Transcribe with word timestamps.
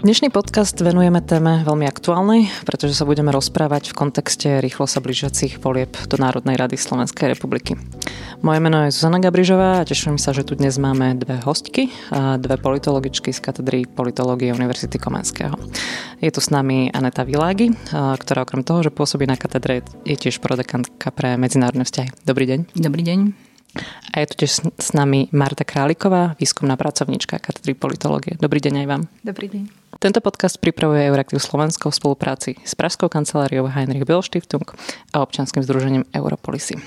Dnešný 0.00 0.32
podcast 0.32 0.80
venujeme 0.80 1.20
téme 1.20 1.60
veľmi 1.60 1.84
aktuálnej, 1.84 2.48
pretože 2.64 2.96
sa 2.96 3.04
budeme 3.04 3.28
rozprávať 3.36 3.92
v 3.92 3.98
kontexte 4.00 4.48
rýchlo 4.64 4.88
sa 4.88 4.96
blížiacich 5.04 5.60
volieb 5.60 5.92
do 6.08 6.16
Národnej 6.16 6.56
rady 6.56 6.80
Slovenskej 6.80 7.36
republiky. 7.36 7.76
Moje 8.40 8.64
meno 8.64 8.80
je 8.88 8.96
Zuzana 8.96 9.20
Gabrižová 9.20 9.84
a 9.84 9.84
teším 9.84 10.16
sa, 10.16 10.32
že 10.32 10.48
tu 10.48 10.56
dnes 10.56 10.72
máme 10.80 11.20
dve 11.20 11.44
hostky, 11.44 11.92
dve 12.16 12.56
politologičky 12.56 13.28
z 13.28 13.44
katedry 13.44 13.84
politológie 13.84 14.56
Univerzity 14.56 14.96
Komenského. 14.96 15.60
Je 16.24 16.32
tu 16.32 16.40
s 16.40 16.48
nami 16.48 16.88
Aneta 16.96 17.20
Világi, 17.20 17.68
ktorá 17.92 18.48
okrem 18.48 18.64
toho, 18.64 18.80
že 18.80 18.96
pôsobí 18.96 19.28
na 19.28 19.36
katedre, 19.36 19.84
je 20.08 20.16
tiež 20.16 20.40
prodekantka 20.40 21.12
pre 21.12 21.36
medzinárodné 21.36 21.84
vzťahy. 21.84 22.24
Dobrý 22.24 22.48
deň. 22.48 22.72
Dobrý 22.72 23.04
deň. 23.04 23.20
A 24.16 24.24
je 24.24 24.26
tu 24.32 24.34
tiež 24.42 24.66
s 24.66 24.90
nami 24.96 25.30
Marta 25.30 25.62
Králiková, 25.62 26.34
výskumná 26.40 26.74
pracovníčka 26.80 27.36
katedry 27.38 27.76
politológie. 27.76 28.34
Dobrý 28.40 28.64
deň 28.64 28.74
aj 28.82 28.86
vám. 28.88 29.02
Dobrý 29.22 29.46
deň. 29.46 29.62
Tento 30.00 30.24
podcast 30.24 30.56
pripravuje 30.56 31.12
Euraktiv 31.12 31.44
Slovensko 31.44 31.92
v 31.92 31.98
spolupráci 32.00 32.50
s 32.64 32.72
Pražskou 32.72 33.12
kanceláriou 33.12 33.68
Heinrich 33.68 34.08
Böll 34.08 34.24
Stiftung 34.24 34.64
a 35.12 35.20
občanským 35.20 35.60
združením 35.60 36.08
Europolisy. 36.16 36.80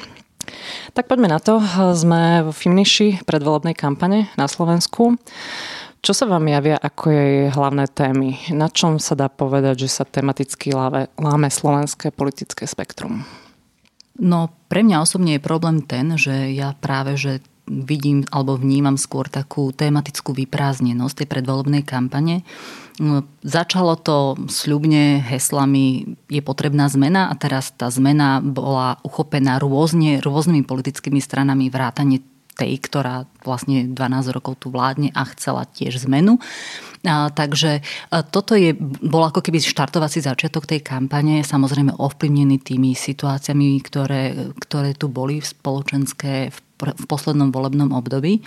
Tak 0.97 1.05
poďme 1.05 1.29
na 1.29 1.37
to. 1.37 1.61
Sme 1.93 2.41
v 2.41 2.49
finiši 2.49 3.21
predvolebnej 3.21 3.77
kampane 3.77 4.33
na 4.33 4.49
Slovensku. 4.49 5.21
Čo 6.01 6.11
sa 6.17 6.25
vám 6.25 6.41
javia 6.49 6.81
ako 6.81 7.13
jej 7.13 7.53
hlavné 7.53 7.85
témy? 7.93 8.49
Na 8.49 8.65
čom 8.73 8.97
sa 8.97 9.13
dá 9.13 9.29
povedať, 9.29 9.85
že 9.85 9.93
sa 9.93 10.09
tematicky 10.09 10.73
láme, 10.73 11.13
láme 11.21 11.53
slovenské 11.53 12.09
politické 12.09 12.65
spektrum? 12.65 13.29
No 14.17 14.49
pre 14.73 14.81
mňa 14.81 15.05
osobne 15.05 15.37
je 15.37 15.45
problém 15.45 15.85
ten, 15.85 16.17
že 16.17 16.49
ja 16.57 16.73
práve, 16.81 17.13
že 17.13 17.45
vidím 17.67 18.27
alebo 18.31 18.59
vnímam 18.59 18.99
skôr 18.99 19.31
takú 19.31 19.71
tematickú 19.71 20.35
vyprázdnenosť 20.35 21.23
tej 21.23 21.27
predvolebnej 21.31 21.83
kampane. 21.87 22.43
No, 23.01 23.25
začalo 23.41 23.97
to 23.97 24.37
sľubne 24.51 25.17
heslami 25.23 26.13
je 26.29 26.41
potrebná 26.45 26.85
zmena 26.91 27.31
a 27.31 27.33
teraz 27.33 27.73
tá 27.73 27.89
zmena 27.89 28.37
bola 28.43 29.01
uchopená 29.01 29.57
rôzne, 29.57 30.21
rôznymi 30.21 30.61
politickými 30.61 31.17
stranami 31.17 31.73
vrátane 31.73 32.21
tej, 32.53 32.77
ktorá 32.81 33.25
vlastne 33.41 33.89
12 33.89 34.35
rokov 34.35 34.61
tu 34.61 34.69
vládne 34.69 35.09
a 35.13 35.25
chcela 35.33 35.65
tiež 35.65 36.05
zmenu. 36.05 36.37
A, 37.03 37.27
takže 37.33 37.83
a 38.13 38.23
toto 38.23 38.55
je, 38.55 38.71
bol 39.03 39.27
ako 39.27 39.43
keby 39.43 39.59
štartovací 39.59 40.23
začiatok 40.23 40.63
tej 40.63 40.79
kampane, 40.85 41.43
samozrejme 41.43 41.99
ovplyvnený 41.99 42.63
tými 42.63 42.95
situáciami, 42.95 43.81
ktoré, 43.83 44.53
ktoré 44.55 44.95
tu 44.95 45.11
boli 45.11 45.43
v 45.43 45.49
spoločenské 45.51 46.33
v, 46.53 46.57
v 46.79 47.03
poslednom 47.09 47.51
volebnom 47.51 47.91
období. 47.91 48.39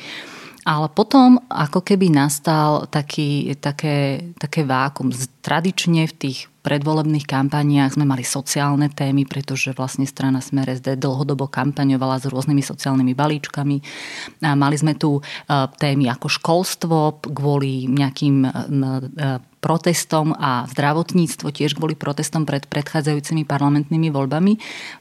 Ale 0.67 0.91
potom 0.91 1.39
ako 1.47 1.79
keby 1.79 2.11
nastal 2.11 2.91
taký, 2.91 3.55
také, 3.63 4.35
také 4.35 4.67
vákum. 4.67 5.15
Tradične 5.39 6.11
v 6.11 6.15
tých 6.27 6.51
predvolebných 6.67 7.23
kampaniách 7.23 7.95
sme 7.95 8.03
mali 8.03 8.27
sociálne 8.27 8.91
témy, 8.91 9.31
pretože 9.31 9.71
vlastne 9.71 10.03
strana 10.11 10.43
Smer 10.43 10.67
SD 10.67 10.99
dlhodobo 10.99 11.47
kampaňovala 11.47 12.19
s 12.19 12.27
rôznymi 12.27 12.67
sociálnymi 12.67 13.15
balíčkami. 13.15 13.77
A 14.43 14.59
mali 14.59 14.75
sme 14.75 14.99
tu 14.99 15.23
e, 15.23 15.23
témy 15.79 16.11
ako 16.11 16.27
školstvo 16.27 17.23
kvôli 17.23 17.87
nejakým 17.87 18.37
e, 18.43 18.51
protestom 19.63 20.35
a 20.35 20.67
zdravotníctvo 20.67 21.55
tiež 21.55 21.79
kvôli 21.79 21.95
protestom 21.95 22.43
pred 22.43 22.67
predchádzajúcimi 22.67 23.47
parlamentnými 23.47 24.11
voľbami. 24.11 24.53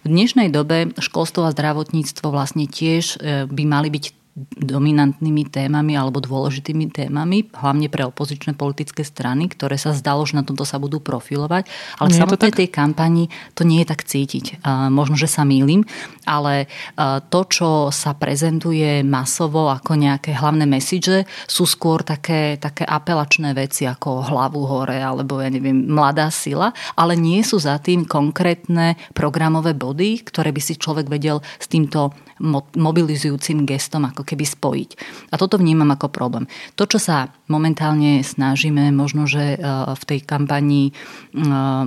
V 0.05 0.07
dnešnej 0.07 0.53
dobe 0.53 0.93
školstvo 1.01 1.49
a 1.49 1.53
zdravotníctvo 1.57 2.29
vlastne 2.29 2.69
tiež 2.69 3.17
e, 3.17 3.49
by 3.49 3.63
mali 3.65 3.89
byť 3.89 4.24
dominantnými 4.35 5.47
témami 5.47 5.95
alebo 5.95 6.19
dôležitými 6.19 6.91
témami, 6.91 7.47
hlavne 7.55 7.87
pre 7.87 8.03
opozičné 8.03 8.51
politické 8.51 9.07
strany, 9.07 9.47
ktoré 9.47 9.79
sa 9.79 9.95
zdalo, 9.95 10.27
že 10.27 10.35
na 10.35 10.43
tomto 10.43 10.67
sa 10.67 10.75
budú 10.75 10.99
profilovať. 10.99 11.71
Ale 12.03 12.11
nie 12.11 12.19
v 12.19 12.19
samotnej 12.19 12.51
tej 12.51 12.67
kampani 12.67 13.31
to 13.55 13.63
nie 13.63 13.79
je 13.79 13.87
tak 13.87 14.03
cítiť. 14.03 14.59
Možno, 14.91 15.15
že 15.15 15.31
sa 15.31 15.47
mýlim, 15.47 15.87
ale 16.27 16.67
to, 17.31 17.39
čo 17.47 17.95
sa 17.95 18.11
prezentuje 18.11 19.07
masovo 19.07 19.71
ako 19.71 19.95
nejaké 19.95 20.35
hlavné 20.35 20.67
message, 20.67 21.23
sú 21.47 21.63
skôr 21.63 22.03
také, 22.03 22.59
také 22.59 22.83
apelačné 22.83 23.55
veci 23.55 23.87
ako 23.87 24.35
hlavu 24.35 24.67
hore 24.67 24.99
alebo 24.99 25.39
ja 25.39 25.47
neviem, 25.47 25.87
mladá 25.87 26.27
sila, 26.27 26.75
ale 26.99 27.15
nie 27.15 27.39
sú 27.39 27.55
za 27.55 27.79
tým 27.79 28.03
konkrétne 28.03 28.99
programové 29.15 29.71
body, 29.71 30.27
ktoré 30.27 30.51
by 30.51 30.59
si 30.59 30.75
človek 30.75 31.07
vedel 31.07 31.39
s 31.55 31.71
týmto 31.71 32.11
mobilizujúcim 32.75 33.63
gestom 33.63 34.03
ako 34.03 34.24
keby 34.25 34.43
spojiť. 34.43 34.89
A 35.31 35.35
toto 35.37 35.61
vnímam 35.61 35.87
ako 35.93 36.09
problém. 36.09 36.49
To, 36.75 36.89
čo 36.89 36.97
sa 36.97 37.29
momentálne 37.45 38.25
snažíme, 38.25 38.89
možno, 38.89 39.29
že 39.29 39.55
e, 39.55 39.57
v 39.93 40.03
tej 40.03 40.19
kampani 40.25 40.89
e, 40.89 40.93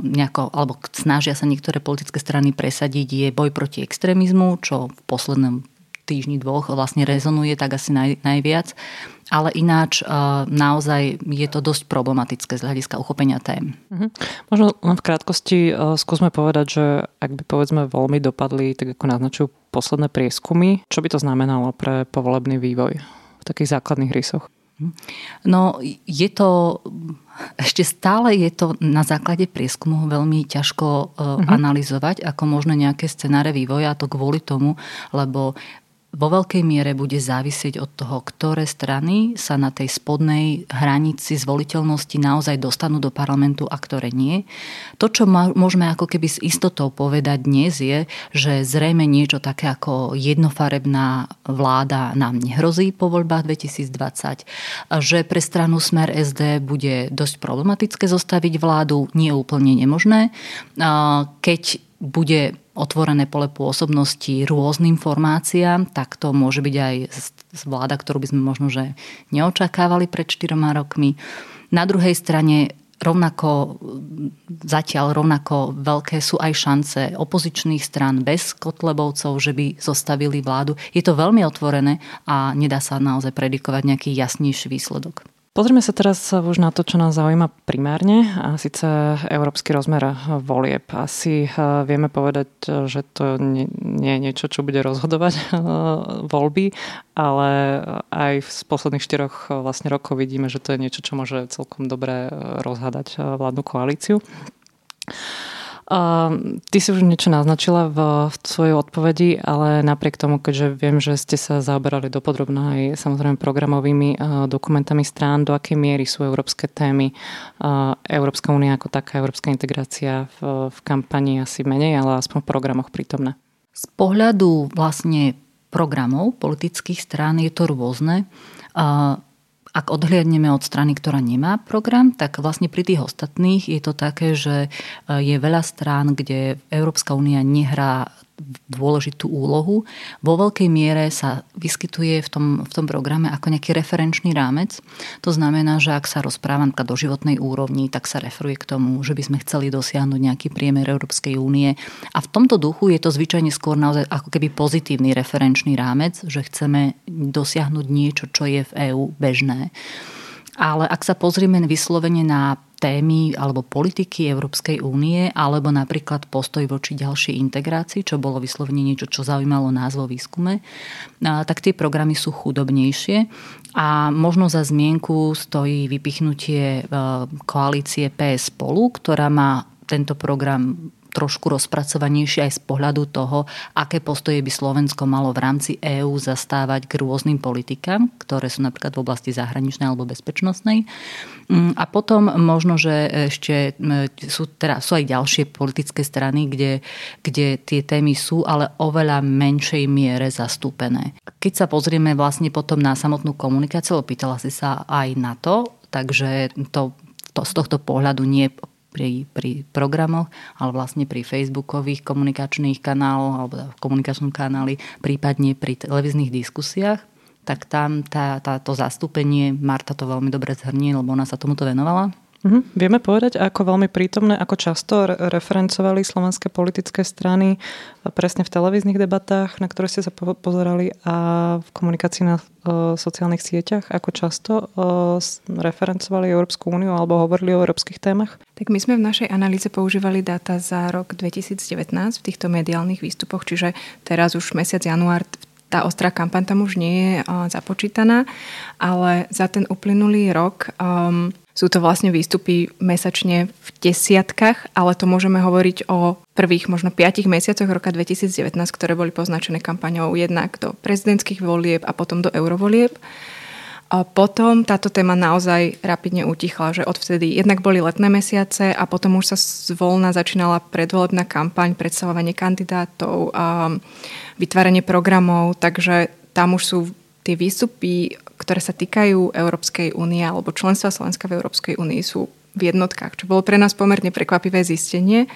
nejako, 0.00 0.54
alebo 0.54 0.78
snažia 0.94 1.34
sa 1.34 1.44
niektoré 1.44 1.82
politické 1.82 2.22
strany 2.22 2.54
presadiť, 2.54 3.08
je 3.10 3.28
boj 3.34 3.50
proti 3.50 3.82
extrémizmu, 3.82 4.62
čo 4.62 4.88
v 4.88 5.00
poslednom 5.10 5.66
týždni, 6.08 6.40
dvoch 6.40 6.72
vlastne 6.72 7.04
rezonuje 7.04 7.52
tak 7.52 7.76
asi 7.76 7.92
naj, 7.92 8.24
najviac. 8.24 8.72
Ale 9.28 9.52
ináč 9.52 10.00
e, 10.00 10.08
naozaj 10.48 11.20
je 11.20 11.48
to 11.52 11.60
dosť 11.60 11.84
problematické 11.90 12.56
z 12.56 12.64
hľadiska 12.64 12.96
uchopenia 12.96 13.42
tém. 13.42 13.76
Mhm. 13.92 14.08
Možno 14.48 14.72
len 14.80 14.96
v 14.96 15.04
krátkosti 15.04 15.58
skúsme 16.00 16.32
povedať, 16.32 16.66
že 16.70 16.84
ak 17.20 17.30
by 17.36 17.42
povedzme 17.44 17.82
voľmi 17.90 18.22
dopadli, 18.22 18.72
tak 18.72 18.96
ako 18.96 19.04
naznačujú 19.04 19.48
posledné 19.70 20.08
prieskumy, 20.08 20.82
čo 20.88 21.04
by 21.04 21.08
to 21.12 21.18
znamenalo 21.20 21.72
pre 21.76 22.08
povolebný 22.08 22.56
vývoj 22.56 22.98
v 23.38 23.44
takých 23.44 23.78
základných 23.78 24.12
rysoch? 24.12 24.48
No, 25.42 25.82
je 26.06 26.28
to, 26.30 26.78
ešte 27.58 27.82
stále 27.82 28.30
je 28.38 28.50
to 28.54 28.78
na 28.78 29.02
základe 29.02 29.50
prieskumu 29.50 30.06
veľmi 30.06 30.46
ťažko 30.46 30.86
uh, 30.86 31.02
uh-huh. 31.18 31.50
analyzovať 31.50 32.22
ako 32.22 32.42
možno 32.46 32.78
nejaké 32.78 33.10
scenáre 33.10 33.50
vývoja, 33.50 33.90
a 33.90 33.98
to 33.98 34.06
kvôli 34.06 34.38
tomu, 34.38 34.78
lebo 35.10 35.58
vo 36.08 36.32
veľkej 36.32 36.64
miere 36.64 36.96
bude 36.96 37.20
závisieť 37.20 37.76
od 37.84 37.92
toho, 37.92 38.24
ktoré 38.24 38.64
strany 38.64 39.36
sa 39.36 39.60
na 39.60 39.68
tej 39.68 39.92
spodnej 39.92 40.64
hranici 40.72 41.36
zvoliteľnosti 41.36 42.16
naozaj 42.16 42.56
dostanú 42.56 42.96
do 42.96 43.12
parlamentu 43.12 43.68
a 43.68 43.76
ktoré 43.76 44.08
nie. 44.08 44.48
To, 44.96 45.12
čo 45.12 45.28
môžeme 45.28 45.84
ako 45.92 46.08
keby 46.08 46.28
s 46.32 46.40
istotou 46.40 46.88
povedať 46.88 47.44
dnes 47.44 47.76
je, 47.84 48.08
že 48.32 48.64
zrejme 48.64 49.04
niečo 49.04 49.36
také 49.36 49.68
ako 49.68 50.16
jednofarebná 50.16 51.28
vláda 51.44 52.16
nám 52.16 52.40
nehrozí 52.40 52.88
po 52.88 53.12
voľbách 53.12 53.44
2020, 53.44 54.48
že 55.04 55.18
pre 55.28 55.40
stranu 55.44 55.76
Smer 55.76 56.08
SD 56.08 56.64
bude 56.64 57.12
dosť 57.12 57.36
problematické 57.36 58.08
zostaviť 58.08 58.56
vládu, 58.56 59.12
nie 59.12 59.28
úplne 59.28 59.76
nemožné. 59.76 60.32
Keď 61.44 61.62
bude 61.98 62.54
otvorené 62.78 63.26
pole 63.26 63.50
pôsobnosti 63.50 64.46
rôznym 64.46 64.94
formáciám, 64.94 65.90
tak 65.90 66.14
to 66.14 66.30
môže 66.30 66.62
byť 66.62 66.74
aj 66.78 66.94
vláda, 67.66 67.98
ktorú 67.98 68.22
by 68.22 68.30
sme 68.30 68.40
možno 68.40 68.70
že 68.70 68.94
neočakávali 69.34 70.06
pred 70.06 70.30
4 70.30 70.54
rokmi. 70.54 71.18
Na 71.74 71.84
druhej 71.84 72.14
strane 72.14 72.78
rovnako, 72.98 73.78
zatiaľ 74.62 75.14
rovnako 75.14 75.74
veľké 75.74 76.18
sú 76.18 76.38
aj 76.38 76.52
šance 76.54 77.00
opozičných 77.14 77.82
strán 77.82 78.26
bez 78.26 78.54
kotlebovcov, 78.58 79.38
že 79.38 79.54
by 79.54 79.78
zostavili 79.78 80.42
vládu. 80.42 80.74
Je 80.90 81.02
to 81.02 81.14
veľmi 81.14 81.46
otvorené 81.46 82.02
a 82.26 82.54
nedá 82.58 82.82
sa 82.82 82.98
naozaj 82.98 83.30
predikovať 83.34 83.82
nejaký 83.86 84.10
jasnejší 84.14 84.70
výsledok. 84.70 85.37
Pozrieme 85.58 85.82
sa 85.82 85.90
teraz 85.90 86.30
už 86.30 86.62
na 86.62 86.70
to, 86.70 86.86
čo 86.86 87.02
nás 87.02 87.18
zaujíma 87.18 87.50
primárne, 87.66 88.30
a 88.38 88.54
síce 88.62 88.86
európsky 89.26 89.74
rozmer 89.74 90.14
volieb. 90.46 90.86
Asi 90.94 91.50
eh, 91.50 91.82
vieme 91.82 92.06
povedať, 92.06 92.86
že 92.86 93.02
to 93.02 93.42
nie, 93.42 93.66
je 93.66 94.18
niečo, 94.22 94.46
čo 94.46 94.62
bude 94.62 94.78
rozhodovať 94.86 95.34
eh, 95.34 95.42
voľby, 96.30 96.78
ale 97.18 97.50
aj 98.06 98.46
z 98.46 98.60
posledných 98.70 99.02
štyroch 99.02 99.50
eh, 99.50 99.58
vlastne 99.58 99.90
rokov 99.90 100.22
vidíme, 100.22 100.46
že 100.46 100.62
to 100.62 100.78
je 100.78 100.82
niečo, 100.86 101.02
čo 101.02 101.18
môže 101.18 101.50
celkom 101.50 101.90
dobre 101.90 102.30
rozhádať 102.62 103.18
vládnu 103.18 103.62
koalíciu. 103.66 104.22
Uh, 105.88 106.60
ty 106.68 106.84
si 106.84 106.92
už 106.92 107.00
niečo 107.00 107.32
naznačila 107.32 107.88
v, 107.88 108.28
v 108.28 108.36
svojej 108.44 108.76
odpovedi, 108.76 109.40
ale 109.40 109.80
napriek 109.80 110.20
tomu, 110.20 110.36
keďže 110.36 110.76
viem, 110.76 111.00
že 111.00 111.16
ste 111.16 111.40
sa 111.40 111.64
zaoberali 111.64 112.12
dopodrobná 112.12 112.76
aj 112.76 113.00
samozrejme 113.00 113.40
programovými 113.40 114.20
uh, 114.20 114.44
dokumentami 114.52 115.00
strán, 115.00 115.48
do 115.48 115.56
akej 115.56 115.80
miery 115.80 116.04
sú 116.04 116.28
európske 116.28 116.68
témy, 116.68 117.16
uh, 117.64 117.96
Európska 118.04 118.52
únia 118.52 118.76
ako 118.76 118.92
taká, 118.92 119.16
európska 119.16 119.48
integrácia 119.48 120.28
v, 120.36 120.68
v 120.68 120.78
kampani 120.84 121.40
asi 121.40 121.64
menej, 121.64 122.04
ale 122.04 122.20
aspoň 122.20 122.44
v 122.44 122.48
programoch 122.52 122.92
prítomné. 122.92 123.40
Z 123.72 123.88
pohľadu 123.96 124.68
vlastne 124.76 125.40
programov 125.72 126.36
politických 126.36 127.00
strán 127.00 127.40
je 127.40 127.48
to 127.48 127.64
rôzne. 127.64 128.28
Uh, 128.76 129.24
ak 129.78 129.94
odhliadneme 129.94 130.50
od 130.50 130.66
strany, 130.66 130.98
ktorá 130.98 131.22
nemá 131.22 131.62
program, 131.62 132.10
tak 132.10 132.42
vlastne 132.42 132.66
pri 132.66 132.82
tých 132.82 133.00
ostatných 133.06 133.70
je 133.70 133.78
to 133.78 133.94
také, 133.94 134.34
že 134.34 134.66
e, 134.66 134.68
je 135.22 135.38
veľa 135.38 135.62
strán, 135.62 136.18
kde 136.18 136.58
Európska 136.74 137.14
únia 137.14 137.46
nehrá 137.46 138.10
dôležitú 138.70 139.26
úlohu. 139.26 139.82
Vo 140.22 140.34
veľkej 140.38 140.68
miere 140.70 141.10
sa 141.10 141.42
vyskytuje 141.58 142.22
v 142.22 142.28
tom, 142.30 142.46
v 142.62 142.72
tom 142.72 142.86
programe 142.86 143.28
ako 143.28 143.50
nejaký 143.50 143.74
referenčný 143.74 144.30
rámec. 144.32 144.78
To 145.26 145.34
znamená, 145.34 145.82
že 145.82 145.94
ak 145.94 146.06
sa 146.06 146.22
rozpráva 146.22 146.70
do 146.70 146.94
životnej 146.94 147.42
úrovni, 147.42 147.90
tak 147.90 148.06
sa 148.06 148.22
referuje 148.22 148.62
k 148.62 148.68
tomu, 148.76 149.02
že 149.02 149.14
by 149.14 149.22
sme 149.22 149.38
chceli 149.42 149.68
dosiahnuť 149.68 150.20
nejaký 150.20 150.48
priemer 150.54 150.86
Európskej 150.86 151.36
únie. 151.36 151.74
A 152.14 152.18
v 152.22 152.30
tomto 152.30 152.56
duchu 152.56 152.94
je 152.94 153.02
to 153.02 153.10
zvyčajne 153.10 153.50
skôr 153.50 153.74
naozaj 153.74 154.06
ako 154.08 154.28
keby 154.30 154.48
pozitívny 154.54 155.12
referenčný 155.12 155.74
rámec, 155.74 156.22
že 156.24 156.46
chceme 156.46 156.98
dosiahnuť 157.10 157.86
niečo, 157.90 158.24
čo 158.30 158.46
je 158.46 158.62
v 158.64 158.72
EÚ 158.90 159.14
bežné. 159.18 159.74
Ale 160.58 160.90
ak 160.90 161.06
sa 161.06 161.14
pozrieme 161.14 161.62
vyslovene 161.66 162.26
na 162.26 162.58
témy 162.78 163.34
alebo 163.34 163.66
politiky 163.66 164.30
Európskej 164.30 164.78
únie 164.80 165.34
alebo 165.34 165.74
napríklad 165.74 166.30
postoj 166.30 166.62
voči 166.70 166.94
ďalšej 166.94 167.34
integrácii, 167.34 168.06
čo 168.06 168.22
bolo 168.22 168.38
vyslovene 168.38 168.86
niečo, 168.86 169.10
čo 169.10 169.26
zaujímalo 169.26 169.74
nás 169.74 169.98
vo 169.98 170.06
výskume, 170.06 170.62
tak 171.20 171.58
tie 171.58 171.74
programy 171.74 172.14
sú 172.14 172.30
chudobnejšie. 172.30 173.26
A 173.74 174.08
možno 174.14 174.48
za 174.48 174.64
zmienku 174.64 175.36
stojí 175.36 175.86
vypichnutie 175.92 176.82
e, 176.82 176.92
koalície 177.44 178.08
PS 178.08 178.50
spolu, 178.50 178.90
ktorá 178.90 179.28
má 179.28 179.68
tento 179.84 180.16
program 180.16 180.90
trošku 181.12 181.48
rozpracovanejšie 181.50 182.46
aj 182.48 182.52
z 182.56 182.60
pohľadu 182.64 183.08
toho, 183.10 183.48
aké 183.74 183.98
postoje 183.98 184.40
by 184.44 184.50
Slovensko 184.52 185.08
malo 185.08 185.32
v 185.32 185.42
rámci 185.42 185.72
EÚ 185.80 186.14
zastávať 186.20 186.86
k 186.86 187.00
rôznym 187.00 187.40
politikám, 187.40 188.12
ktoré 188.20 188.52
sú 188.52 188.62
napríklad 188.64 188.94
v 188.94 189.02
oblasti 189.02 189.30
zahraničnej 189.32 189.88
alebo 189.88 190.08
bezpečnostnej. 190.08 190.84
Mm, 191.48 191.72
a 191.74 191.84
potom 191.88 192.28
možno, 192.28 192.76
že 192.76 193.08
ešte 193.32 193.72
sú, 194.28 194.46
teda, 194.60 194.84
sú 194.84 195.00
aj 195.00 195.04
ďalšie 195.08 195.44
politické 195.48 196.04
strany, 196.04 196.46
kde, 196.46 196.84
kde 197.24 197.56
tie 197.56 197.80
témy 197.80 198.12
sú, 198.12 198.44
ale 198.44 198.72
oveľa 198.76 199.24
menšej 199.24 199.88
miere 199.88 200.28
zastúpené. 200.28 201.16
Keď 201.40 201.52
sa 201.64 201.66
pozrieme 201.66 202.12
vlastne 202.12 202.52
potom 202.52 202.78
na 202.78 202.92
samotnú 202.92 203.32
komunikáciu, 203.32 203.96
opýtala 203.98 204.36
si 204.36 204.52
sa 204.52 204.84
aj 204.84 205.08
na 205.16 205.32
to, 205.40 205.72
takže 205.88 206.52
to, 206.68 206.92
to 207.32 207.42
z 207.44 207.52
tohto 207.56 207.80
pohľadu 207.80 208.28
nie 208.28 208.52
pri, 208.98 209.22
pri 209.30 209.62
programoch, 209.70 210.26
ale 210.58 210.74
vlastne 210.74 211.06
pri 211.06 211.22
facebookových 211.22 212.02
komunikačných 212.02 212.82
kanáloch 212.82 213.34
alebo 213.38 213.54
v 213.70 213.78
komunikačnom 213.78 214.34
kanáli, 214.34 214.82
prípadne 214.98 215.54
pri 215.54 215.78
televíznych 215.78 216.34
diskusiách, 216.34 216.98
tak 217.46 217.70
tam 217.70 218.02
tá, 218.02 218.42
tá, 218.42 218.58
to 218.58 218.74
zastúpenie, 218.74 219.54
Marta 219.54 219.94
to 219.94 220.10
veľmi 220.10 220.34
dobre 220.34 220.58
zhrnie, 220.58 220.98
lebo 220.98 221.14
ona 221.14 221.22
sa 221.22 221.38
tomuto 221.38 221.62
venovala, 221.62 222.10
Uh-huh. 222.48 222.64
Vieme 222.72 222.96
povedať, 222.96 223.36
ako 223.36 223.76
veľmi 223.76 223.92
prítomné, 223.92 224.32
ako 224.40 224.56
často 224.56 225.04
referencovali 225.04 226.00
slovenské 226.00 226.48
politické 226.48 227.04
strany 227.04 227.60
presne 228.16 228.40
v 228.40 228.52
televíznych 228.56 228.96
debatách, 228.96 229.60
na 229.60 229.68
ktoré 229.68 229.92
ste 229.92 230.00
sa 230.00 230.08
pozerali 230.16 230.96
a 231.04 231.14
v 231.60 231.68
komunikácii 231.76 232.24
na 232.24 232.40
uh, 232.40 232.96
sociálnych 232.96 233.44
sieťach, 233.44 233.92
ako 233.92 234.10
často 234.16 234.52
uh, 234.64 235.20
referencovali 235.60 236.32
Európsku 236.32 236.72
úniu 236.72 236.96
alebo 236.96 237.20
hovorili 237.20 237.52
o 237.52 237.60
európskych 237.60 238.00
témach? 238.00 238.40
Tak 238.56 238.72
my 238.72 238.80
sme 238.80 238.96
v 238.96 239.04
našej 239.04 239.28
analýze 239.28 239.68
používali 239.68 240.24
dáta 240.24 240.56
za 240.56 240.88
rok 240.88 241.12
2019 241.12 241.92
v 242.16 242.24
týchto 242.24 242.48
mediálnych 242.48 243.04
výstupoch, 243.04 243.44
čiže 243.44 243.76
teraz 244.08 244.32
už 244.32 244.56
mesiac 244.56 244.80
január 244.80 245.28
tá 245.68 245.84
ostrá 245.84 246.08
kampaň 246.08 246.48
tam 246.48 246.64
už 246.64 246.80
nie 246.80 246.96
je 246.96 247.14
započítaná, 247.52 248.24
ale 248.80 249.28
za 249.28 249.52
ten 249.52 249.68
uplynulý 249.68 250.32
rok 250.32 250.72
um, 250.80 251.28
sú 251.58 251.66
to 251.66 251.82
vlastne 251.82 252.14
výstupy 252.14 252.70
mesačne 252.78 253.50
v 253.50 253.68
desiatkách, 253.82 254.78
ale 254.78 254.94
to 254.94 255.10
môžeme 255.10 255.42
hovoriť 255.42 255.90
o 255.90 256.14
prvých 256.38 256.70
možno 256.70 256.94
5 256.94 257.26
mesiacoch 257.26 257.66
roka 257.66 257.90
2019, 257.90 258.54
ktoré 258.54 258.94
boli 258.94 259.10
poznačené 259.10 259.58
kampaňou 259.58 260.14
jednak 260.14 260.54
do 260.62 260.78
prezidentských 260.78 261.42
volieb 261.42 261.82
a 261.82 261.90
potom 261.90 262.22
do 262.22 262.30
eurovolieb. 262.30 262.94
A 263.90 264.06
potom 264.06 264.62
táto 264.62 264.86
téma 264.86 265.18
naozaj 265.18 265.82
rapidne 265.82 266.28
utichla, 266.30 266.76
že 266.76 266.86
odvtedy 266.86 267.40
jednak 267.40 267.58
boli 267.58 267.82
letné 267.82 268.06
mesiace 268.06 268.70
a 268.70 268.84
potom 268.86 269.18
už 269.18 269.34
sa 269.34 269.36
zvolna 269.74 270.14
začínala 270.14 270.62
predvolebná 270.62 271.26
kampaň, 271.26 271.74
predstavovanie 271.74 272.38
kandidátov, 272.38 273.34
a 273.34 273.74
vytváranie 274.38 274.86
programov, 274.86 275.58
takže 275.58 276.12
tam 276.36 276.54
už 276.54 276.62
sú 276.62 276.78
tie 277.26 277.34
výstupy 277.34 278.14
ktoré 278.38 278.62
sa 278.62 278.72
týkajú 278.72 279.34
Európskej 279.34 279.92
únie 279.98 280.22
alebo 280.22 280.54
členstva 280.54 280.94
Slovenska 280.94 281.26
v 281.26 281.42
Európskej 281.42 281.74
únii 281.76 282.00
sú 282.00 282.30
v 282.54 282.72
jednotkách, 282.72 283.18
čo 283.18 283.28
bolo 283.30 283.42
pre 283.44 283.58
nás 283.60 283.74
pomerne 283.76 284.10
prekvapivé 284.10 284.62
zistenie, 284.64 285.30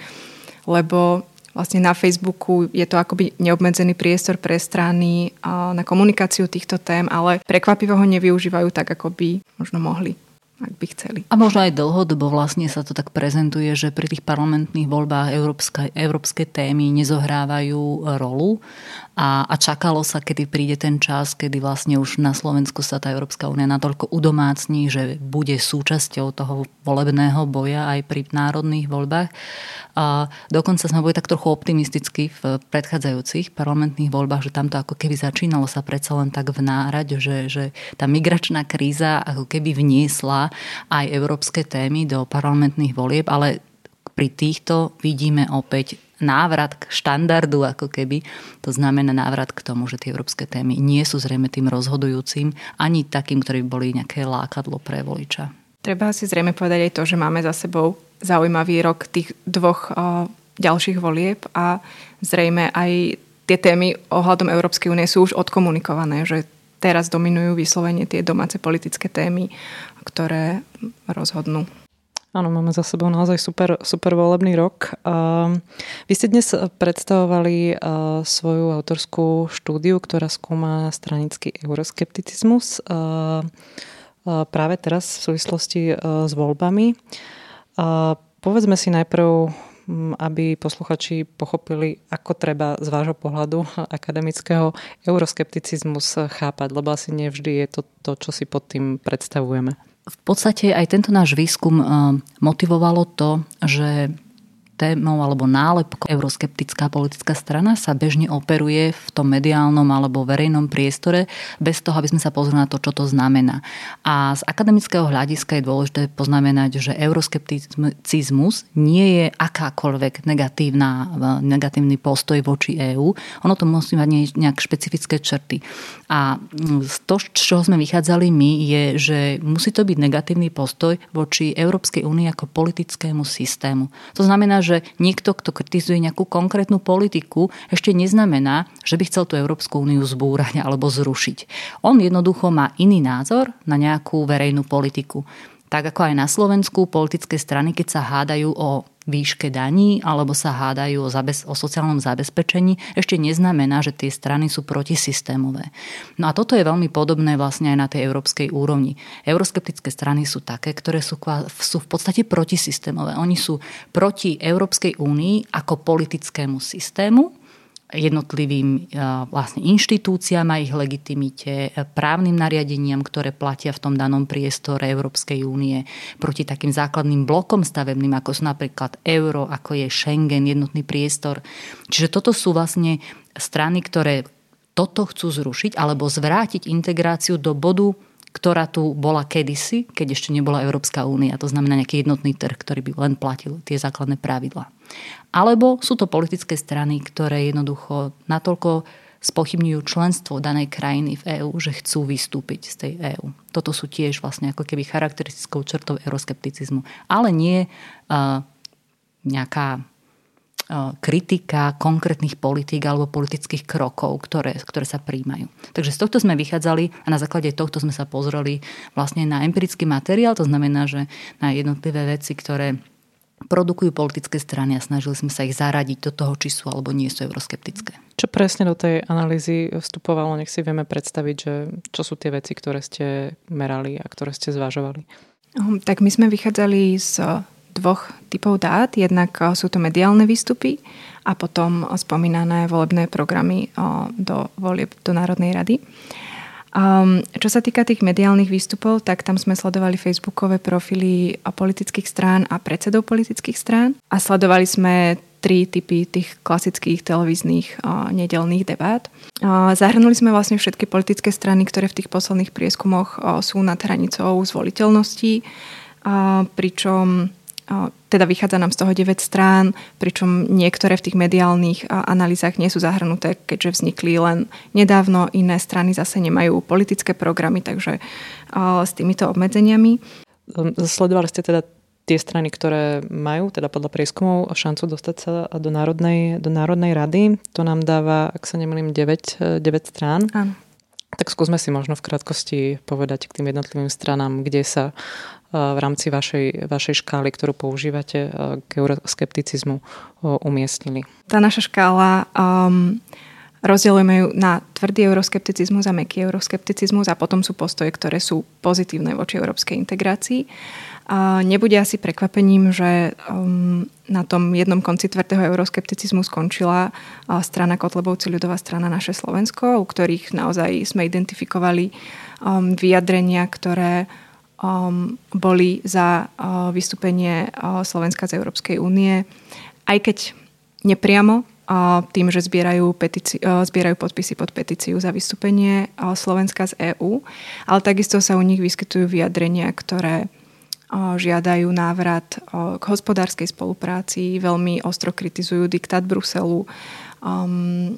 lebo 0.66 1.26
vlastne 1.52 1.84
na 1.84 1.93
Facebooku 1.93 2.66
je 2.72 2.87
to 2.88 2.96
akoby 2.96 3.37
neobmedzený 3.37 3.93
priestor 3.93 4.40
pre 4.40 4.56
strany 4.56 5.37
na 5.44 5.84
komunikáciu 5.84 6.49
týchto 6.49 6.81
tém, 6.81 7.04
ale 7.12 7.44
prekvapivo 7.44 7.94
ho 7.94 8.06
nevyužívajú 8.08 8.72
tak, 8.72 8.96
ako 8.96 9.12
by 9.12 9.44
možno 9.60 9.78
mohli 9.78 10.16
ak 10.62 10.75
by 10.79 10.87
chceli. 10.94 11.20
A 11.29 11.35
možno 11.35 11.67
aj 11.67 11.75
dlhodobo 11.75 12.31
vlastne 12.31 12.70
sa 12.70 12.87
to 12.87 12.94
tak 12.94 13.11
prezentuje, 13.11 13.75
že 13.75 13.91
pri 13.91 14.06
tých 14.06 14.23
parlamentných 14.23 14.87
voľbách 14.87 15.35
európske, 15.35 15.91
európske 15.93 16.47
témy 16.47 16.94
nezohrávajú 16.94 18.06
rolu 18.17 18.62
a, 19.12 19.44
a 19.44 19.55
čakalo 19.61 20.00
sa, 20.06 20.25
kedy 20.25 20.49
príde 20.49 20.76
ten 20.79 20.97
čas, 20.97 21.37
kedy 21.37 21.61
vlastne 21.61 22.00
už 22.00 22.17
na 22.17 22.32
Slovensku 22.32 22.81
sa 22.81 22.97
tá 22.97 23.12
Európska 23.12 23.50
únia 23.50 23.69
natoľko 23.69 24.09
udomácní, 24.09 24.88
že 24.88 25.20
bude 25.20 25.59
súčasťou 25.61 26.32
toho 26.32 26.64
volebného 26.87 27.44
boja 27.44 27.93
aj 27.93 28.09
pri 28.09 28.25
národných 28.32 28.88
voľbách. 28.88 29.29
A 29.93 30.32
dokonca 30.49 30.88
sme 30.88 31.05
boli 31.05 31.12
tak 31.12 31.29
trochu 31.29 31.53
optimistickí 31.53 32.32
v 32.32 32.56
predchádzajúcich 32.73 33.53
parlamentných 33.53 34.09
voľbách, 34.09 34.49
že 34.49 34.55
tamto 34.55 34.81
ako 34.81 34.97
keby 34.97 35.20
začínalo 35.20 35.69
sa 35.69 35.85
predsa 35.85 36.17
len 36.17 36.32
tak 36.32 36.49
vnárať, 36.49 37.20
že, 37.20 37.37
že 37.53 37.64
tá 38.00 38.09
migračná 38.09 38.64
kríza 38.64 39.20
ako 39.20 39.44
keby 39.44 39.76
vniesla 39.76 40.49
aj 40.88 41.06
európske 41.10 41.66
témy 41.66 42.06
do 42.08 42.25
parlamentných 42.25 42.96
volieb, 42.96 43.26
ale 43.28 43.62
pri 44.12 44.28
týchto 44.28 44.93
vidíme 45.00 45.49
opäť 45.49 45.96
návrat 46.22 46.78
k 46.78 46.87
štandardu 46.88 47.66
ako 47.66 47.90
keby. 47.90 48.22
To 48.62 48.70
znamená 48.70 49.10
návrat 49.10 49.50
k 49.50 49.64
tomu, 49.66 49.90
že 49.90 49.99
tie 49.99 50.14
európske 50.14 50.46
témy 50.46 50.78
nie 50.78 51.02
sú 51.02 51.19
zrejme 51.19 51.50
tým 51.50 51.66
rozhodujúcim, 51.66 52.54
ani 52.78 53.02
takým, 53.02 53.43
ktorý 53.43 53.66
boli 53.66 53.96
nejaké 53.99 54.22
lákadlo 54.22 54.78
pre 54.78 55.02
voliča. 55.02 55.50
Treba 55.82 56.14
si 56.14 56.31
zrejme 56.31 56.54
povedať 56.54 56.87
aj 56.88 56.93
to, 56.94 57.02
že 57.02 57.19
máme 57.19 57.43
za 57.43 57.50
sebou 57.50 57.99
zaujímavý 58.22 58.87
rok 58.87 59.10
tých 59.10 59.34
dvoch 59.43 59.90
o, 59.90 60.31
ďalších 60.62 61.02
volieb 61.02 61.43
a 61.58 61.82
zrejme 62.22 62.70
aj 62.70 63.19
tie 63.50 63.58
témy 63.58 63.99
ohľadom 64.14 64.46
Európskej 64.46 64.94
únie 64.94 65.10
sú 65.10 65.26
už 65.26 65.34
odkomunikované, 65.34 66.23
že 66.23 66.47
teraz 66.78 67.11
dominujú 67.11 67.59
vyslovene 67.59 68.06
tie 68.06 68.23
domáce 68.23 68.62
politické 68.62 69.11
témy, 69.11 69.50
ktoré 70.04 70.66
rozhodnú 71.06 71.66
Áno, 72.32 72.49
máme 72.49 72.73
za 72.73 72.80
sebou 72.80 73.12
naozaj 73.12 73.37
super, 73.37 73.76
super 73.85 74.16
volebný 74.16 74.56
rok. 74.56 74.97
Vy 76.09 76.14
ste 76.16 76.32
dnes 76.32 76.56
predstavovali 76.80 77.76
svoju 78.25 78.73
autorskú 78.73 79.52
štúdiu, 79.52 80.00
ktorá 80.00 80.32
skúma 80.32 80.88
stranický 80.97 81.52
euroskepticizmus 81.61 82.80
práve 84.25 84.75
teraz 84.80 85.21
v 85.21 85.23
súvislosti 85.28 85.82
s 86.00 86.32
voľbami. 86.32 86.97
Povedzme 88.40 88.80
si 88.80 88.88
najprv, 88.88 89.52
aby 90.16 90.56
posluchači 90.56 91.28
pochopili, 91.28 92.00
ako 92.09 92.32
treba 92.32 92.80
z 92.80 92.88
vášho 92.88 93.12
pohľadu 93.12 93.68
akademického 94.00 94.73
euroskepticizmus 95.04 96.32
chápať, 96.32 96.68
lebo 96.73 96.97
asi 96.97 97.12
nevždy 97.12 97.61
je 97.61 97.66
to 97.68 97.80
to, 98.00 98.16
čo 98.16 98.30
si 98.32 98.49
pod 98.49 98.73
tým 98.73 98.97
predstavujeme 98.97 99.91
v 100.02 100.16
podstate 100.26 100.75
aj 100.75 100.87
tento 100.90 101.11
náš 101.14 101.38
výskum 101.38 101.78
eh, 101.78 101.87
motivovalo 102.42 103.06
to, 103.14 103.47
že 103.62 104.11
témou 104.82 105.22
alebo 105.22 105.46
nálepkou 105.46 106.10
euroskeptická 106.10 106.90
politická 106.90 107.38
strana 107.38 107.78
sa 107.78 107.94
bežne 107.94 108.26
operuje 108.26 108.90
v 108.90 109.08
tom 109.14 109.30
mediálnom 109.30 109.86
alebo 109.86 110.26
verejnom 110.26 110.66
priestore 110.66 111.30
bez 111.62 111.78
toho, 111.86 111.94
aby 111.94 112.10
sme 112.10 112.18
sa 112.18 112.34
pozreli 112.34 112.58
na 112.58 112.66
to, 112.66 112.82
čo 112.82 112.90
to 112.90 113.06
znamená. 113.06 113.62
A 114.02 114.34
z 114.34 114.42
akademického 114.42 115.06
hľadiska 115.06 115.62
je 115.62 115.68
dôležité 115.68 116.00
poznamenať, 116.10 116.82
že 116.82 116.92
euroskepticizmus 116.98 118.66
nie 118.74 119.22
je 119.22 119.26
akákoľvek 119.30 120.26
negatívna, 120.26 121.14
negatívny 121.38 121.94
postoj 122.00 122.42
voči 122.42 122.74
EÚ. 122.74 123.14
Ono 123.46 123.54
to 123.54 123.62
musí 123.68 123.94
mať 123.94 124.34
nejak 124.34 124.58
špecifické 124.58 125.20
črty. 125.20 125.60
A 126.08 126.40
to, 127.04 127.20
z 127.20 127.28
čoho 127.36 127.60
sme 127.62 127.76
vychádzali 127.76 128.32
my, 128.32 128.50
je, 128.64 128.84
že 128.96 129.18
musí 129.44 129.68
to 129.70 129.84
byť 129.84 129.98
negatívny 130.00 130.48
postoj 130.48 130.96
voči 131.12 131.52
Európskej 131.52 132.08
únii 132.08 132.32
ako 132.32 132.48
politickému 132.48 133.22
systému. 133.28 133.92
To 134.16 134.24
znamená, 134.24 134.64
že 134.64 134.72
že 134.73 134.81
niekto, 134.97 135.37
kto 135.37 135.52
kritizuje 135.52 136.00
nejakú 136.00 136.25
konkrétnu 136.25 136.81
politiku, 136.81 137.52
ešte 137.69 137.93
neznamená, 137.93 138.73
že 138.88 138.97
by 138.97 139.05
chcel 139.05 139.29
tú 139.29 139.37
Európsku 139.37 139.85
úniu 139.85 140.00
zbúrať 140.09 140.64
alebo 140.64 140.88
zrušiť. 140.88 141.45
On 141.85 142.00
jednoducho 142.00 142.49
má 142.49 142.73
iný 142.81 143.05
názor 143.05 143.52
na 143.69 143.76
nejakú 143.76 144.25
verejnú 144.25 144.64
politiku. 144.64 145.29
Tak 145.73 145.97
ako 145.97 146.12
aj 146.12 146.14
na 146.21 146.29
Slovensku 146.29 146.85
politické 146.85 147.41
strany, 147.41 147.73
keď 147.73 147.87
sa 147.88 148.00
hádajú 148.05 148.52
o 148.52 148.85
výške 149.09 149.50
daní 149.50 149.99
alebo 150.05 150.37
sa 150.37 150.52
hádajú 150.52 151.02
o, 151.02 151.09
zabez, 151.11 151.43
o 151.49 151.57
sociálnom 151.57 151.99
zabezpečení, 151.99 152.79
ešte 152.95 153.19
neznamená, 153.19 153.83
že 153.83 153.91
tie 153.97 154.12
strany 154.12 154.47
sú 154.47 154.62
protisystémové. 154.62 155.73
No 156.21 156.31
a 156.31 156.37
toto 156.37 156.55
je 156.55 156.62
veľmi 156.62 156.93
podobné 156.93 157.35
vlastne 157.41 157.75
aj 157.75 157.79
na 157.79 157.88
tej 157.91 158.05
európskej 158.07 158.55
úrovni. 158.55 158.95
Euroskeptické 159.26 159.91
strany 159.91 160.29
sú 160.29 160.45
také, 160.45 160.71
ktoré 160.76 161.02
sú, 161.02 161.19
sú 161.49 161.83
v 161.83 161.88
podstate 161.88 162.23
protisystémové. 162.23 163.19
Oni 163.19 163.35
sú 163.35 163.59
proti 163.91 164.38
Európskej 164.38 165.00
únii 165.00 165.50
ako 165.57 165.83
politickému 165.83 166.62
systému, 166.62 167.41
jednotlivým 167.92 168.68
e, 168.75 168.80
vlastne 169.28 169.62
inštitúciám 169.62 170.49
a 170.49 170.61
ich 170.61 170.72
legitimite, 170.72 171.76
právnym 171.92 172.34
nariadeniam, 172.34 173.04
ktoré 173.04 173.30
platia 173.37 173.70
v 173.76 173.82
tom 173.84 173.94
danom 173.94 174.25
priestore 174.25 174.88
Európskej 174.88 175.44
únie, 175.44 175.84
proti 176.16 176.49
takým 176.49 176.72
základným 176.72 177.28
blokom 177.28 177.62
stavebným, 177.62 178.16
ako 178.16 178.30
sú 178.32 178.42
napríklad 178.49 178.96
euro, 179.04 179.44
ako 179.46 179.76
je 179.76 179.87
Schengen, 179.92 180.49
jednotný 180.49 180.82
priestor. 180.82 181.44
Čiže 181.92 182.08
toto 182.08 182.32
sú 182.32 182.56
vlastne 182.56 182.99
strany, 183.37 183.84
ktoré 183.84 184.25
toto 184.72 185.04
chcú 185.04 185.28
zrušiť 185.28 185.76
alebo 185.76 186.08
zvrátiť 186.08 186.64
integráciu 186.64 187.37
do 187.37 187.52
bodu, 187.52 187.92
ktorá 188.32 188.64
tu 188.66 188.96
bola 188.96 189.28
kedysi, 189.28 189.86
keď 189.92 190.16
ešte 190.16 190.32
nebola 190.32 190.64
Európska 190.64 191.04
únia. 191.04 191.36
To 191.36 191.48
znamená 191.48 191.76
nejaký 191.78 192.00
jednotný 192.00 192.32
trh, 192.32 192.56
ktorý 192.56 192.80
by 192.80 192.92
len 192.96 193.14
platil 193.20 193.60
tie 193.68 193.76
základné 193.76 194.16
pravidlá. 194.16 194.72
Alebo 195.32 195.80
sú 195.84 195.96
to 195.96 196.08
politické 196.08 196.56
strany, 196.56 197.00
ktoré 197.00 197.52
jednoducho 197.52 198.16
natoľko 198.28 198.88
spochybňujú 199.22 199.80
členstvo 199.86 200.42
danej 200.42 200.66
krajiny 200.66 201.14
v 201.14 201.40
EÚ, 201.40 201.54
že 201.62 201.78
chcú 201.78 202.10
vystúpiť 202.10 202.60
z 202.66 202.74
tej 202.74 202.92
EÚ. 203.14 203.30
Toto 203.54 203.70
sú 203.70 203.86
tiež 203.86 204.18
vlastne 204.18 204.50
ako 204.50 204.66
keby 204.66 204.82
charakteristickou 204.82 205.62
črtou 205.62 205.94
euroskepticizmu. 206.02 206.82
Ale 207.06 207.30
nie 207.30 207.70
uh, 207.70 208.42
nejaká 209.22 209.86
kritika 211.00 211.76
konkrétnych 211.76 212.41
politík 212.41 212.83
alebo 212.88 213.11
politických 213.11 213.69
krokov, 213.69 214.25
ktoré, 214.25 214.57
ktoré 214.57 214.88
sa 214.88 215.02
príjmajú. 215.02 215.49
Takže 215.76 215.93
z 215.93 216.00
tohto 216.00 216.17
sme 216.17 216.38
vychádzali 216.38 217.05
a 217.05 217.09
na 217.12 217.21
základe 217.21 217.52
tohto 217.52 217.79
sme 217.83 217.93
sa 217.93 218.09
pozreli 218.09 218.64
vlastne 218.97 219.29
na 219.29 219.45
empirický 219.45 219.85
materiál, 219.85 220.33
to 220.33 220.49
znamená, 220.49 220.88
že 220.88 221.07
na 221.45 221.52
jednotlivé 221.52 222.17
veci, 222.17 222.33
ktoré 222.33 222.81
produkujú 223.43 223.91
politické 223.91 224.38
strany 224.38 224.79
a 224.79 224.85
snažili 224.85 225.19
sme 225.19 225.31
sa 225.31 225.43
ich 225.43 225.59
zaradiť 225.59 225.99
do 225.99 226.12
toho, 226.14 226.33
či 226.38 226.49
sú 226.49 226.71
alebo 226.71 226.95
nie 226.95 227.11
sú 227.11 227.26
euroskeptické. 227.26 227.99
Čo 228.14 228.31
presne 228.31 228.71
do 228.71 228.79
tej 228.79 229.02
analýzy 229.11 229.67
vstupovalo, 229.73 230.38
nech 230.38 230.52
si 230.52 230.62
vieme 230.62 230.87
predstaviť, 230.87 231.37
že 231.37 231.55
čo 231.91 232.02
sú 232.07 232.14
tie 232.14 232.31
veci, 232.31 232.55
ktoré 232.55 232.79
ste 232.79 233.35
merali 233.50 233.99
a 233.99 234.07
ktoré 234.07 234.31
ste 234.31 234.55
zvažovali? 234.55 235.02
Hm, 235.59 235.83
tak 235.83 236.00
my 236.00 236.11
sme 236.11 236.31
vychádzali 236.31 236.97
z 236.97 237.43
dvoch 237.73 238.12
typov 238.29 238.61
dát. 238.61 238.93
Jednak 238.95 239.33
sú 239.57 239.73
to 239.73 239.81
mediálne 239.81 240.29
výstupy 240.29 240.79
a 241.25 241.33
potom 241.33 241.88
spomínané 241.97 242.69
volebné 242.69 243.09
programy 243.09 243.71
do 244.19 244.50
volieb 244.59 244.93
do 245.07 245.17
Národnej 245.17 245.55
rady. 245.55 245.76
Um, 246.73 247.21
čo 247.37 247.52
sa 247.52 247.61
týka 247.61 247.85
tých 247.85 248.00
mediálnych 248.00 248.49
výstupov, 248.49 249.05
tak 249.05 249.21
tam 249.21 249.37
sme 249.37 249.52
sledovali 249.52 250.00
facebookové 250.00 250.57
profily 250.57 251.37
politických 251.45 252.09
strán 252.09 252.49
a 252.49 252.57
predsedov 252.57 253.05
politických 253.05 253.61
strán 253.61 253.93
a 254.09 254.17
sledovali 254.17 254.64
sme 254.64 255.21
tri 255.45 255.69
typy 255.69 256.09
tých 256.09 256.33
klasických 256.41 257.05
televíznych 257.05 257.85
uh, 257.85 258.09
nedelných 258.09 258.64
debát. 258.64 259.12
Uh, 259.45 259.76
zahrnuli 259.76 260.17
sme 260.17 260.33
vlastne 260.33 260.57
všetky 260.57 260.88
politické 260.88 261.29
strany, 261.29 261.69
ktoré 261.69 261.93
v 261.93 262.00
tých 262.00 262.09
posledných 262.09 262.57
prieskumoch 262.57 263.21
uh, 263.21 263.45
sú 263.45 263.61
nad 263.61 263.76
hranicou 263.76 264.41
zvoliteľnosti, 264.41 265.45
uh, 265.45 266.49
pričom 266.57 267.29
teda 268.12 268.25
vychádza 268.28 268.59
nám 268.59 268.75
z 268.75 268.78
toho 268.85 268.92
9 268.92 269.21
strán, 269.23 269.73
pričom 269.97 270.50
niektoré 270.50 270.99
v 270.99 271.04
tých 271.09 271.16
mediálnych 271.16 271.88
analýzach 271.88 272.61
nie 272.61 272.69
sú 272.69 272.83
zahrnuté, 272.83 273.38
keďže 273.49 273.81
vznikli 273.81 274.19
len 274.19 274.38
nedávno, 274.76 275.33
iné 275.33 275.57
strany 275.57 275.97
zase 275.97 276.21
nemajú 276.21 276.61
politické 276.61 277.16
programy, 277.16 277.64
takže 277.64 278.02
s 278.83 278.92
týmito 278.92 279.31
obmedzeniami. 279.31 279.97
Hm, 280.52 280.76
sledovali 280.85 281.31
ste 281.31 281.40
teda 281.40 281.64
tie 282.02 282.19
strany, 282.19 282.50
ktoré 282.50 283.07
majú, 283.07 283.54
teda 283.54 283.71
podľa 283.71 283.90
prieskumov, 283.95 284.50
šancu 284.52 284.90
dostať 284.90 285.16
sa 285.16 285.33
do 285.54 285.71
Národnej, 285.71 286.42
do 286.42 286.50
Národnej 286.50 286.92
rady. 286.99 287.38
To 287.54 287.62
nám 287.62 287.87
dáva, 287.87 288.28
ak 288.35 288.42
sa 288.42 288.59
nemýlim, 288.59 288.90
9, 288.90 289.62
9 289.62 289.64
strán. 289.87 290.26
Áno. 290.35 290.52
Tak 291.12 291.28
skúsme 291.28 291.61
si 291.61 291.69
možno 291.69 291.92
v 291.92 292.04
krátkosti 292.09 292.61
povedať 292.88 293.28
k 293.28 293.37
tým 293.40 293.52
jednotlivým 293.52 293.92
stranám, 293.92 294.42
kde 294.42 294.64
sa 294.64 294.85
v 295.52 295.78
rámci 295.78 296.09
vašej, 296.09 296.66
vašej 296.66 297.04
škály, 297.04 297.28
ktorú 297.28 297.52
používate 297.52 298.32
k 298.66 298.71
euroskepticizmu 298.73 299.85
umiestnili? 300.25 301.04
Tá 301.28 301.44
naša 301.44 301.68
škála 301.68 302.25
um, 302.32 302.97
rozdielujeme 303.62 304.14
ju 304.18 304.26
na 304.35 304.64
tvrdý 304.75 305.06
euroskepticizmus 305.06 305.87
a 305.87 305.94
meký 305.94 306.26
euroskepticizmus 306.26 307.06
a 307.06 307.14
potom 307.14 307.47
sú 307.47 307.54
postoje, 307.54 307.94
ktoré 307.94 308.18
sú 308.18 308.42
pozitívne 308.64 309.14
voči 309.14 309.38
európskej 309.38 309.78
integrácii. 309.78 310.49
A 311.12 311.42
nebude 311.42 311.75
asi 311.78 311.99
prekvapením, 311.99 312.71
že 312.71 313.14
um, 313.26 313.87
na 314.06 314.23
tom 314.23 314.54
jednom 314.54 314.78
konci 314.78 315.11
tvrdého 315.11 315.50
euroskepticizmu 315.50 316.23
skončila 316.23 316.90
uh, 316.90 317.42
strana 317.42 317.75
Kotlebovci 317.75 318.30
ľudová 318.30 318.54
strana 318.59 318.87
Naše 318.87 319.14
Slovensko, 319.14 319.82
u 319.82 319.85
ktorých 319.87 320.30
naozaj 320.35 320.71
sme 320.87 321.06
identifikovali 321.06 321.90
um, 322.42 322.75
vyjadrenia, 322.78 323.47
ktoré 323.50 324.06
um, 324.62 325.19
boli 325.35 325.83
za 325.83 326.31
uh, 326.31 326.71
vystúpenie 326.71 327.50
uh, 327.50 327.83
Slovenska 327.83 328.31
z 328.31 328.38
Európskej 328.38 328.78
únie, 328.78 329.26
aj 329.90 329.99
keď 330.00 330.19
nepriamo 330.87 331.42
uh, 331.42 332.07
tým, 332.14 332.31
že 332.31 332.47
zbierajú, 332.47 332.95
petici- 332.95 333.42
uh, 333.42 333.66
zbierajú 333.66 333.99
podpisy 333.99 334.38
pod 334.38 334.54
petíciu 334.54 334.97
za 335.02 335.11
vystúpenie 335.11 335.90
uh, 335.99 336.14
Slovenska 336.14 336.71
z 336.71 336.95
EÚ, 336.95 337.21
ale 337.66 337.81
takisto 337.83 338.23
sa 338.23 338.38
u 338.38 338.42
nich 338.47 338.62
vyskytujú 338.62 339.11
vyjadrenia, 339.11 339.69
ktoré 339.75 340.31
žiadajú 340.92 341.73
návrat 341.73 342.37
k 342.52 342.85
hospodárskej 342.85 343.49
spolupráci, 343.49 344.37
veľmi 344.37 344.85
ostro 344.85 345.09
kritizujú 345.09 345.64
diktát 345.64 346.04
Bruselu, 346.04 346.69
um, 347.25 347.97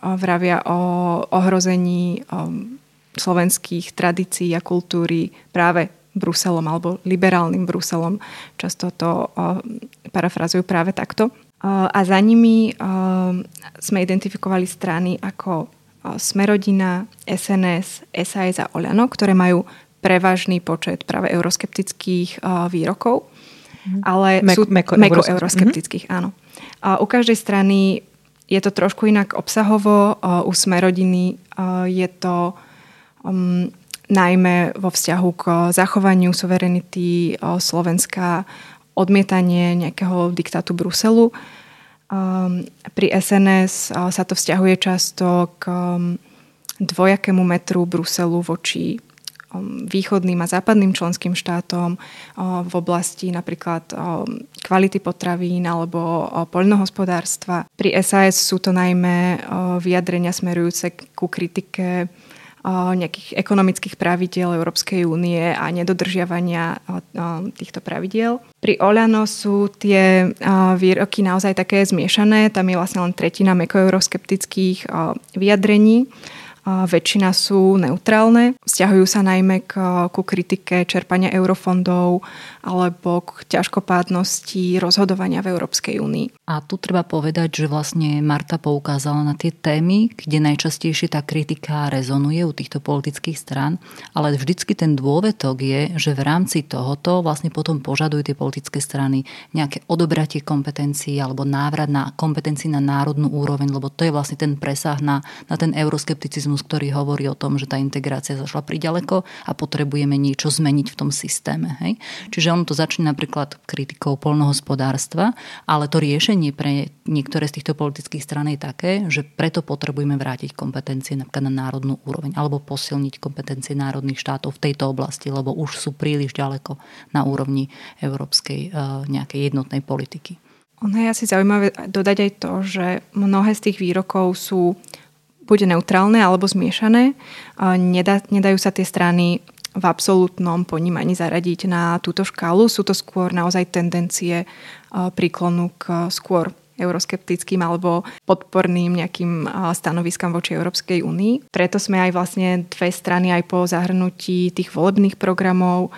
vravia 0.00 0.64
o 0.64 0.80
ohrození 1.28 2.24
um, 2.32 2.80
slovenských 3.12 3.92
tradícií 3.92 4.56
a 4.56 4.64
kultúry 4.64 5.28
práve 5.52 5.92
Bruselom 6.20 6.68
alebo 6.68 7.00
liberálnym 7.08 7.64
Bruselom. 7.64 8.20
Často 8.60 8.92
to 8.92 9.32
parafrazujú 10.12 10.60
práve 10.62 10.92
takto. 10.92 11.32
A 11.64 12.00
za 12.04 12.20
nimi 12.20 12.72
sme 13.80 13.98
identifikovali 14.04 14.68
strany 14.68 15.16
ako 15.16 15.72
Smerodina, 16.16 17.04
SNS, 17.28 18.08
SAS 18.12 18.56
a 18.60 18.68
Oľano, 18.72 19.08
ktoré 19.08 19.36
majú 19.36 19.64
prevažný 20.00 20.64
počet 20.64 21.04
práve 21.04 21.28
euroskeptických 21.32 22.40
výrokov. 22.72 23.28
Mhm. 23.84 24.00
Ale 24.04 24.30
Mek, 24.44 24.56
sú 24.56 24.64
meko, 24.68 24.96
meko 25.00 25.24
euroskeptických, 25.24 26.08
mm-hmm. 26.08 26.18
áno. 26.20 26.36
A 26.84 27.00
u 27.00 27.08
každej 27.08 27.36
strany 27.36 28.04
je 28.50 28.60
to 28.60 28.74
trošku 28.74 29.06
inak 29.06 29.32
obsahovo. 29.38 30.18
U 30.20 30.52
Smerodiny 30.52 31.38
je 31.86 32.08
to 32.20 32.52
um, 33.22 33.70
najmä 34.10 34.74
vo 34.74 34.90
vzťahu 34.90 35.30
k 35.38 35.42
zachovaniu 35.70 36.34
suverenity 36.34 37.38
Slovenska, 37.38 38.44
odmietanie 38.98 39.78
nejakého 39.78 40.34
diktátu 40.34 40.74
Bruselu. 40.74 41.30
Um, 42.10 42.66
pri 42.98 43.14
SNS 43.14 43.94
sa 43.94 44.22
to 44.26 44.34
vzťahuje 44.34 44.74
často 44.82 45.54
k 45.62 45.70
um, 45.70 46.18
dvojakému 46.82 47.38
metru 47.46 47.86
Bruselu 47.86 48.42
voči 48.42 48.98
um, 49.54 49.86
východným 49.86 50.42
a 50.42 50.50
západným 50.50 50.90
členským 50.90 51.38
štátom 51.38 51.94
v 52.66 52.74
oblasti 52.74 53.30
napríklad 53.30 53.94
kvality 54.58 54.98
potravín 54.98 55.70
alebo 55.70 56.26
poľnohospodárstva. 56.50 57.70
Pri 57.78 57.94
SAS 58.02 58.42
sú 58.42 58.58
to 58.58 58.74
najmä 58.74 59.38
vyjadrenia 59.78 60.34
smerujúce 60.34 61.14
ku 61.14 61.30
kritike 61.30 62.10
nejakých 62.64 63.40
ekonomických 63.40 63.96
pravidiel 63.96 64.52
Európskej 64.52 65.08
únie 65.08 65.40
a 65.56 65.64
nedodržiavania 65.72 66.76
týchto 67.56 67.80
pravidiel. 67.80 68.44
Pri 68.60 68.76
Oľano 68.76 69.24
sú 69.24 69.72
tie 69.72 70.28
výroky 70.76 71.24
naozaj 71.24 71.56
také 71.56 71.80
zmiešané, 71.88 72.52
tam 72.52 72.68
je 72.68 72.76
vlastne 72.76 73.00
len 73.00 73.16
tretina 73.16 73.56
mekoeuroskeptických 73.56 74.92
vyjadrení. 75.32 76.12
Väčšina 76.70 77.32
sú 77.32 77.80
neutrálne, 77.80 78.52
vzťahujú 78.68 79.08
sa 79.08 79.24
najmä 79.24 79.64
k, 79.64 79.80
ku 80.12 80.20
kritike 80.20 80.84
čerpania 80.84 81.32
eurofondov 81.32 82.20
alebo 82.60 83.24
k 83.24 83.48
ťažkopádnosti 83.48 84.76
rozhodovania 84.76 85.40
v 85.40 85.56
Európskej 85.56 85.96
únii. 85.96 86.39
A 86.50 86.58
tu 86.58 86.82
treba 86.82 87.06
povedať, 87.06 87.62
že 87.62 87.66
vlastne 87.70 88.18
Marta 88.26 88.58
poukázala 88.58 89.22
na 89.22 89.38
tie 89.38 89.54
témy, 89.54 90.10
kde 90.10 90.42
najčastejšie 90.42 91.14
tá 91.14 91.22
kritika 91.22 91.86
rezonuje 91.86 92.42
u 92.42 92.50
týchto 92.50 92.82
politických 92.82 93.38
strán, 93.38 93.78
ale 94.18 94.34
vždycky 94.34 94.74
ten 94.74 94.98
dôvetok 94.98 95.62
je, 95.62 95.94
že 95.94 96.10
v 96.10 96.26
rámci 96.26 96.66
tohoto 96.66 97.22
vlastne 97.22 97.54
potom 97.54 97.78
požadujú 97.78 98.26
tie 98.26 98.34
politické 98.34 98.82
strany 98.82 99.22
nejaké 99.54 99.86
odobratie 99.86 100.42
kompetencií 100.42 101.22
alebo 101.22 101.46
návrat 101.46 101.86
na 101.86 102.10
kompetencii 102.18 102.74
na 102.74 102.82
národnú 102.82 103.30
úroveň, 103.30 103.70
lebo 103.70 103.86
to 103.86 104.10
je 104.10 104.10
vlastne 104.10 104.34
ten 104.34 104.58
presah 104.58 104.98
na, 104.98 105.22
na 105.46 105.54
ten 105.54 105.70
euroskepticizmus, 105.70 106.66
ktorý 106.66 106.90
hovorí 106.98 107.30
o 107.30 107.38
tom, 107.38 107.62
že 107.62 107.70
tá 107.70 107.78
integrácia 107.78 108.34
zašla 108.34 108.66
priďaleko 108.66 109.22
a 109.22 109.50
potrebujeme 109.54 110.18
niečo 110.18 110.50
zmeniť 110.50 110.86
v 110.90 110.98
tom 110.98 111.14
systéme. 111.14 111.78
Hej? 111.78 112.02
Čiže 112.34 112.50
on 112.50 112.66
to 112.66 112.74
začne 112.74 113.06
napríklad 113.06 113.54
kritikou 113.70 114.18
polnohospodárstva, 114.18 115.38
ale 115.70 115.86
to 115.86 116.02
riešenie 116.02 116.39
riešenie 116.40 116.56
pre 116.56 116.88
niektoré 117.04 117.44
z 117.44 117.60
týchto 117.60 117.76
politických 117.76 118.24
strán 118.24 118.48
je 118.48 118.56
také, 118.56 119.04
že 119.12 119.20
preto 119.20 119.60
potrebujeme 119.60 120.16
vrátiť 120.16 120.56
kompetencie 120.56 121.20
napríklad 121.20 121.52
na 121.52 121.68
národnú 121.68 122.00
úroveň 122.08 122.32
alebo 122.40 122.56
posilniť 122.64 123.20
kompetencie 123.20 123.76
národných 123.76 124.16
štátov 124.16 124.56
v 124.56 124.62
tejto 124.70 124.88
oblasti, 124.88 125.28
lebo 125.28 125.52
už 125.52 125.76
sú 125.76 125.92
príliš 125.92 126.32
ďaleko 126.32 126.80
na 127.12 127.28
úrovni 127.28 127.68
európskej 128.00 128.60
eh, 128.68 128.74
nejakej 129.04 129.52
jednotnej 129.52 129.84
politiky. 129.84 130.40
Ono 130.80 130.96
je 130.96 131.12
asi 131.12 131.28
zaujímavé 131.28 131.76
dodať 131.92 132.16
aj 132.24 132.30
to, 132.40 132.52
že 132.64 132.86
mnohé 133.12 133.52
z 133.52 133.68
tých 133.68 133.84
výrokov 133.84 134.32
sú 134.32 134.80
buď 135.44 135.76
neutrálne 135.76 136.16
alebo 136.16 136.48
zmiešané. 136.48 137.12
Nedajú 138.32 138.56
sa 138.56 138.72
tie 138.72 138.88
strany 138.88 139.44
v 139.70 139.84
absolútnom 139.86 140.66
ponímaní 140.66 141.14
zaradiť 141.14 141.70
na 141.70 141.98
túto 142.02 142.26
škálu. 142.26 142.66
Sú 142.66 142.82
to 142.82 142.90
skôr 142.90 143.30
naozaj 143.30 143.70
tendencie 143.70 144.44
príklonu 145.14 145.70
k 145.78 146.10
skôr 146.10 146.50
euroskeptickým 146.80 147.60
alebo 147.60 148.08
podporným 148.24 149.04
nejakým 149.04 149.44
stanoviskám 149.76 150.32
voči 150.32 150.56
Európskej 150.56 151.04
únii. 151.04 151.52
Preto 151.52 151.76
sme 151.76 152.00
aj 152.08 152.10
vlastne 152.16 152.64
dve 152.72 152.88
strany 152.88 153.36
aj 153.36 153.44
po 153.52 153.68
zahrnutí 153.68 154.48
tých 154.48 154.72
volebných 154.72 155.20
programov 155.20 155.92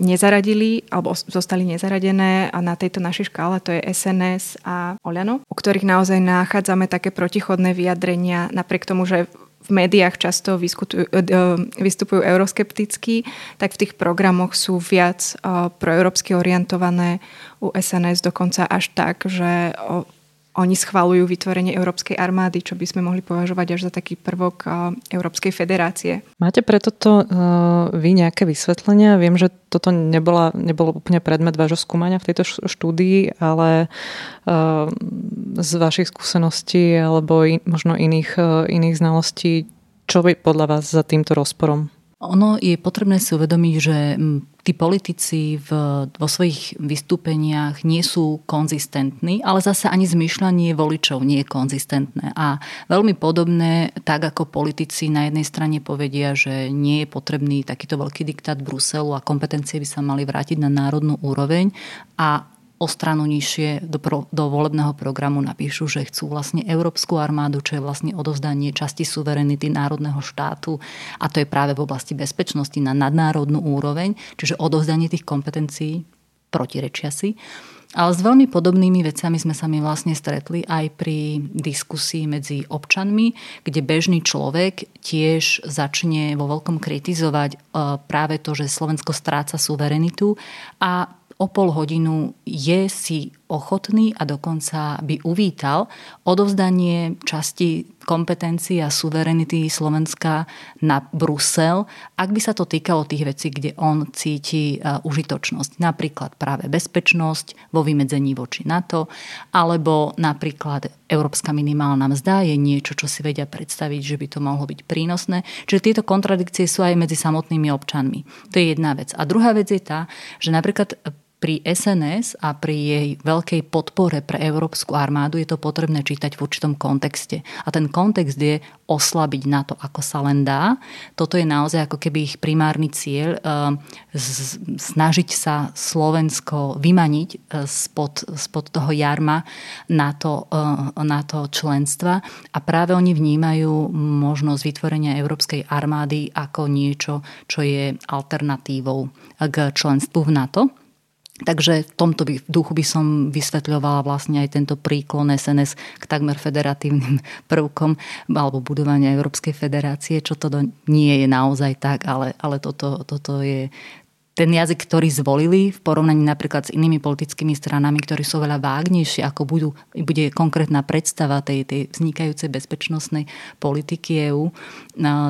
nezaradili 0.00 0.88
alebo 0.88 1.12
zostali 1.12 1.68
nezaradené 1.68 2.48
na 2.48 2.74
tejto 2.80 3.04
našej 3.04 3.28
škále, 3.28 3.60
to 3.60 3.76
je 3.76 3.82
SNS 3.92 4.64
a 4.64 4.96
Oľano, 5.04 5.44
u 5.44 5.54
ktorých 5.58 5.84
naozaj 5.84 6.16
nachádzame 6.22 6.88
také 6.88 7.12
protichodné 7.12 7.76
vyjadrenia, 7.76 8.48
napriek 8.56 8.88
tomu, 8.88 9.04
že 9.04 9.28
v 9.60 9.70
médiách 9.70 10.16
často 10.16 10.56
vyskutujú, 10.56 11.04
e, 11.12 11.20
e, 11.20 11.40
vystupujú 11.78 12.24
euroskepticky, 12.24 13.28
tak 13.60 13.76
v 13.76 13.80
tých 13.86 13.92
programoch 13.94 14.56
sú 14.56 14.80
viac 14.80 15.20
e, 15.20 15.68
proeurópsky 15.68 16.32
orientované, 16.32 17.20
u 17.60 17.68
SNS 17.76 18.24
dokonca 18.24 18.64
až 18.64 18.88
tak, 18.96 19.28
že 19.28 19.76
oni 20.60 20.76
schvalujú 20.76 21.24
vytvorenie 21.24 21.72
Európskej 21.72 22.20
armády, 22.20 22.60
čo 22.60 22.76
by 22.76 22.84
sme 22.84 23.00
mohli 23.00 23.24
považovať 23.24 23.66
až 23.72 23.80
za 23.88 23.92
taký 23.96 24.20
prvok 24.20 24.68
Európskej 25.08 25.56
federácie. 25.56 26.20
Máte 26.36 26.60
pre 26.60 26.76
toto 26.76 27.24
uh, 27.24 27.88
vy 27.96 28.12
nejaké 28.12 28.44
vysvetlenia? 28.44 29.16
Viem, 29.16 29.40
že 29.40 29.48
toto 29.72 29.88
nebola, 29.88 30.52
nebolo 30.52 30.92
úplne 31.00 31.24
predmet 31.24 31.56
vášho 31.56 31.80
skúmania 31.80 32.20
v 32.20 32.28
tejto 32.28 32.44
štúdii, 32.68 33.40
ale 33.40 33.88
uh, 34.44 34.86
z 35.56 35.70
vašich 35.80 36.12
skúseností 36.12 37.00
alebo 37.00 37.48
in, 37.48 37.64
možno 37.64 37.96
iných, 37.96 38.30
uh, 38.36 38.68
iných 38.68 39.00
znalostí, 39.00 39.64
čo 40.04 40.20
by 40.20 40.36
podľa 40.36 40.76
vás 40.76 40.84
za 40.92 41.00
týmto 41.00 41.32
rozporom? 41.32 41.88
Ono 42.20 42.60
je 42.60 42.76
potrebné 42.76 43.16
si 43.16 43.32
uvedomiť, 43.32 43.74
že 43.80 43.96
tí 44.70 44.78
politici 44.78 45.58
v, 45.58 45.70
vo 46.06 46.28
svojich 46.30 46.78
vystúpeniach 46.78 47.82
nie 47.82 48.06
sú 48.06 48.38
konzistentní, 48.46 49.42
ale 49.42 49.58
zase 49.58 49.90
ani 49.90 50.06
zmyšľanie 50.06 50.78
voličov 50.78 51.26
nie 51.26 51.42
je 51.42 51.50
konzistentné. 51.50 52.30
A 52.38 52.62
veľmi 52.86 53.18
podobné, 53.18 53.90
tak 54.06 54.30
ako 54.30 54.46
politici 54.46 55.10
na 55.10 55.26
jednej 55.26 55.42
strane 55.42 55.82
povedia, 55.82 56.38
že 56.38 56.70
nie 56.70 57.02
je 57.02 57.10
potrebný 57.10 57.66
takýto 57.66 57.98
veľký 57.98 58.22
diktát 58.22 58.62
Bruselu 58.62 59.18
a 59.18 59.26
kompetencie 59.26 59.82
by 59.82 59.88
sa 59.90 60.06
mali 60.06 60.22
vrátiť 60.22 60.62
na 60.62 60.70
národnú 60.70 61.18
úroveň 61.18 61.74
a 62.14 62.46
o 62.80 62.88
stranu 62.88 63.28
nižšie 63.28 63.84
do, 63.84 64.00
pro, 64.00 64.24
do 64.32 64.48
volebného 64.48 64.96
programu 64.96 65.44
napíšu, 65.44 65.84
že 65.84 66.08
chcú 66.08 66.32
vlastne 66.32 66.64
Európsku 66.64 67.20
armádu, 67.20 67.60
čo 67.60 67.76
je 67.76 67.84
vlastne 67.84 68.12
odovzdanie 68.16 68.72
časti 68.72 69.04
suverenity 69.04 69.68
národného 69.68 70.24
štátu 70.24 70.80
a 71.20 71.28
to 71.28 71.44
je 71.44 71.46
práve 71.46 71.76
v 71.76 71.84
oblasti 71.84 72.16
bezpečnosti 72.16 72.80
na 72.80 72.96
nadnárodnú 72.96 73.60
úroveň, 73.60 74.16
čiže 74.40 74.56
odovzdanie 74.56 75.12
tých 75.12 75.28
kompetencií 75.28 76.08
protirečia 76.48 77.12
si. 77.12 77.36
Ale 77.90 78.14
s 78.14 78.22
veľmi 78.22 78.46
podobnými 78.46 79.02
vecami 79.02 79.34
sme 79.34 79.50
sa 79.50 79.66
my 79.66 79.82
vlastne 79.82 80.14
stretli 80.14 80.62
aj 80.62 80.94
pri 80.94 81.42
diskusii 81.42 82.30
medzi 82.30 82.62
občanmi, 82.62 83.34
kde 83.66 83.82
bežný 83.82 84.22
človek 84.22 84.86
tiež 85.02 85.66
začne 85.66 86.38
vo 86.38 86.46
veľkom 86.46 86.78
kritizovať 86.78 87.50
e, 87.50 87.58
práve 88.06 88.38
to, 88.38 88.54
že 88.54 88.70
Slovensko 88.70 89.10
stráca 89.10 89.58
suverenitu 89.58 90.38
a 90.78 91.19
o 91.40 91.48
pol 91.48 91.72
hodinu 91.72 92.36
je 92.44 92.84
si 92.92 93.32
ochotný 93.48 94.12
a 94.14 94.28
dokonca 94.28 95.00
by 95.00 95.24
uvítal 95.24 95.88
odovzdanie 96.28 97.16
časti 97.24 97.88
kompetencií 98.04 98.78
a 98.84 98.92
suverenity 98.92 99.66
Slovenska 99.72 100.44
na 100.84 101.00
Brusel, 101.00 101.88
ak 102.20 102.28
by 102.30 102.40
sa 102.40 102.52
to 102.52 102.68
týkalo 102.68 103.08
tých 103.08 103.24
vecí, 103.24 103.48
kde 103.48 103.72
on 103.80 104.12
cíti 104.12 104.76
e, 104.76 104.78
užitočnosť. 105.02 105.80
Napríklad 105.80 106.36
práve 106.36 106.68
bezpečnosť 106.68 107.72
vo 107.72 107.80
vymedzení 107.82 108.36
voči 108.36 108.68
NATO, 108.68 109.08
alebo 109.56 110.12
napríklad 110.20 110.92
Európska 111.10 111.50
minimálna 111.56 112.06
mzda 112.06 112.46
je 112.46 112.56
niečo, 112.60 112.94
čo 112.94 113.10
si 113.10 113.24
vedia 113.24 113.48
predstaviť, 113.48 114.00
že 114.04 114.16
by 114.20 114.26
to 114.30 114.38
mohlo 114.38 114.68
byť 114.68 114.80
prínosné. 114.86 115.42
Čiže 115.66 115.84
tieto 115.90 116.02
kontradikcie 116.06 116.68
sú 116.68 116.86
aj 116.86 116.98
medzi 116.98 117.18
samotnými 117.18 117.72
občanmi. 117.72 118.52
To 118.52 118.56
je 118.58 118.74
jedna 118.74 118.94
vec. 118.94 119.14
A 119.16 119.26
druhá 119.26 119.56
vec 119.56 119.70
je 119.70 119.82
tá, 119.82 120.06
že 120.38 120.54
napríklad 120.54 120.98
pri 121.40 121.64
SNS 121.64 122.36
a 122.44 122.52
pri 122.52 122.76
jej 122.76 123.08
veľkej 123.24 123.72
podpore 123.72 124.20
pre 124.20 124.36
Európsku 124.44 124.92
armádu 124.92 125.40
je 125.40 125.48
to 125.48 125.56
potrebné 125.56 126.04
čítať 126.04 126.36
v 126.36 126.44
určitom 126.44 126.76
kontexte. 126.76 127.40
A 127.64 127.68
ten 127.72 127.88
kontext 127.88 128.36
je 128.36 128.60
oslabiť 128.84 129.42
na 129.48 129.64
to, 129.64 129.72
ako 129.80 130.04
sa 130.04 130.20
len 130.20 130.44
dá. 130.44 130.76
Toto 131.16 131.40
je 131.40 131.48
naozaj 131.48 131.88
ako 131.88 131.96
keby 131.96 132.18
ich 132.28 132.36
primárny 132.36 132.92
cieľ 132.92 133.40
eh, 133.40 133.72
snažiť 134.76 135.28
sa 135.32 135.72
Slovensko 135.72 136.76
vymaniť 136.76 137.28
eh, 137.32 137.64
spod, 137.64 138.36
spod 138.36 138.68
toho 138.68 138.92
jarma 138.92 139.40
na 139.88 140.12
to, 140.12 140.44
eh, 140.52 140.92
na 141.00 141.24
to 141.24 141.48
členstva. 141.48 142.20
A 142.52 142.58
práve 142.60 142.92
oni 142.92 143.16
vnímajú 143.16 143.88
možnosť 143.96 144.60
vytvorenia 144.60 145.16
Európskej 145.16 145.72
armády 145.72 146.28
ako 146.36 146.68
niečo, 146.68 147.24
čo 147.48 147.64
je 147.64 147.96
alternatívou 148.12 149.08
k 149.40 149.72
členstvu 149.72 150.28
v 150.28 150.32
NATO. 150.36 150.62
Takže 151.44 151.88
v 151.88 151.92
tomto 151.96 152.22
duchu 152.48 152.72
by 152.76 152.84
som 152.84 153.04
vysvetľovala 153.32 154.04
vlastne 154.04 154.44
aj 154.44 154.60
tento 154.60 154.74
príklon 154.76 155.32
SNS 155.32 155.76
k 156.00 156.04
takmer 156.04 156.36
federatívnym 156.36 157.20
prvkom 157.52 157.96
alebo 158.28 158.60
budovania 158.60 159.16
Európskej 159.16 159.56
federácie, 159.56 160.20
čo 160.20 160.36
to 160.36 160.52
nie 160.88 161.24
je 161.24 161.26
naozaj 161.28 161.80
tak, 161.80 162.04
ale, 162.04 162.36
ale 162.40 162.60
toto, 162.60 163.00
toto 163.04 163.40
je 163.40 163.72
ten 164.40 164.56
jazyk, 164.56 164.88
ktorý 164.88 165.12
zvolili 165.12 165.68
v 165.68 165.80
porovnaní 165.84 166.24
napríklad 166.24 166.64
s 166.64 166.72
inými 166.72 166.96
politickými 166.96 167.52
stranami, 167.52 168.00
ktorí 168.00 168.24
sú 168.24 168.40
veľa 168.40 168.56
vágnejšie, 168.56 169.20
ako 169.20 169.44
budú, 169.44 169.68
bude 169.92 170.32
konkrétna 170.32 170.80
predstava 170.80 171.44
tej, 171.44 171.68
tej 171.68 171.92
vznikajúcej 171.92 172.48
bezpečnostnej 172.48 173.28
politiky 173.60 174.32
EÚ, 174.32 174.48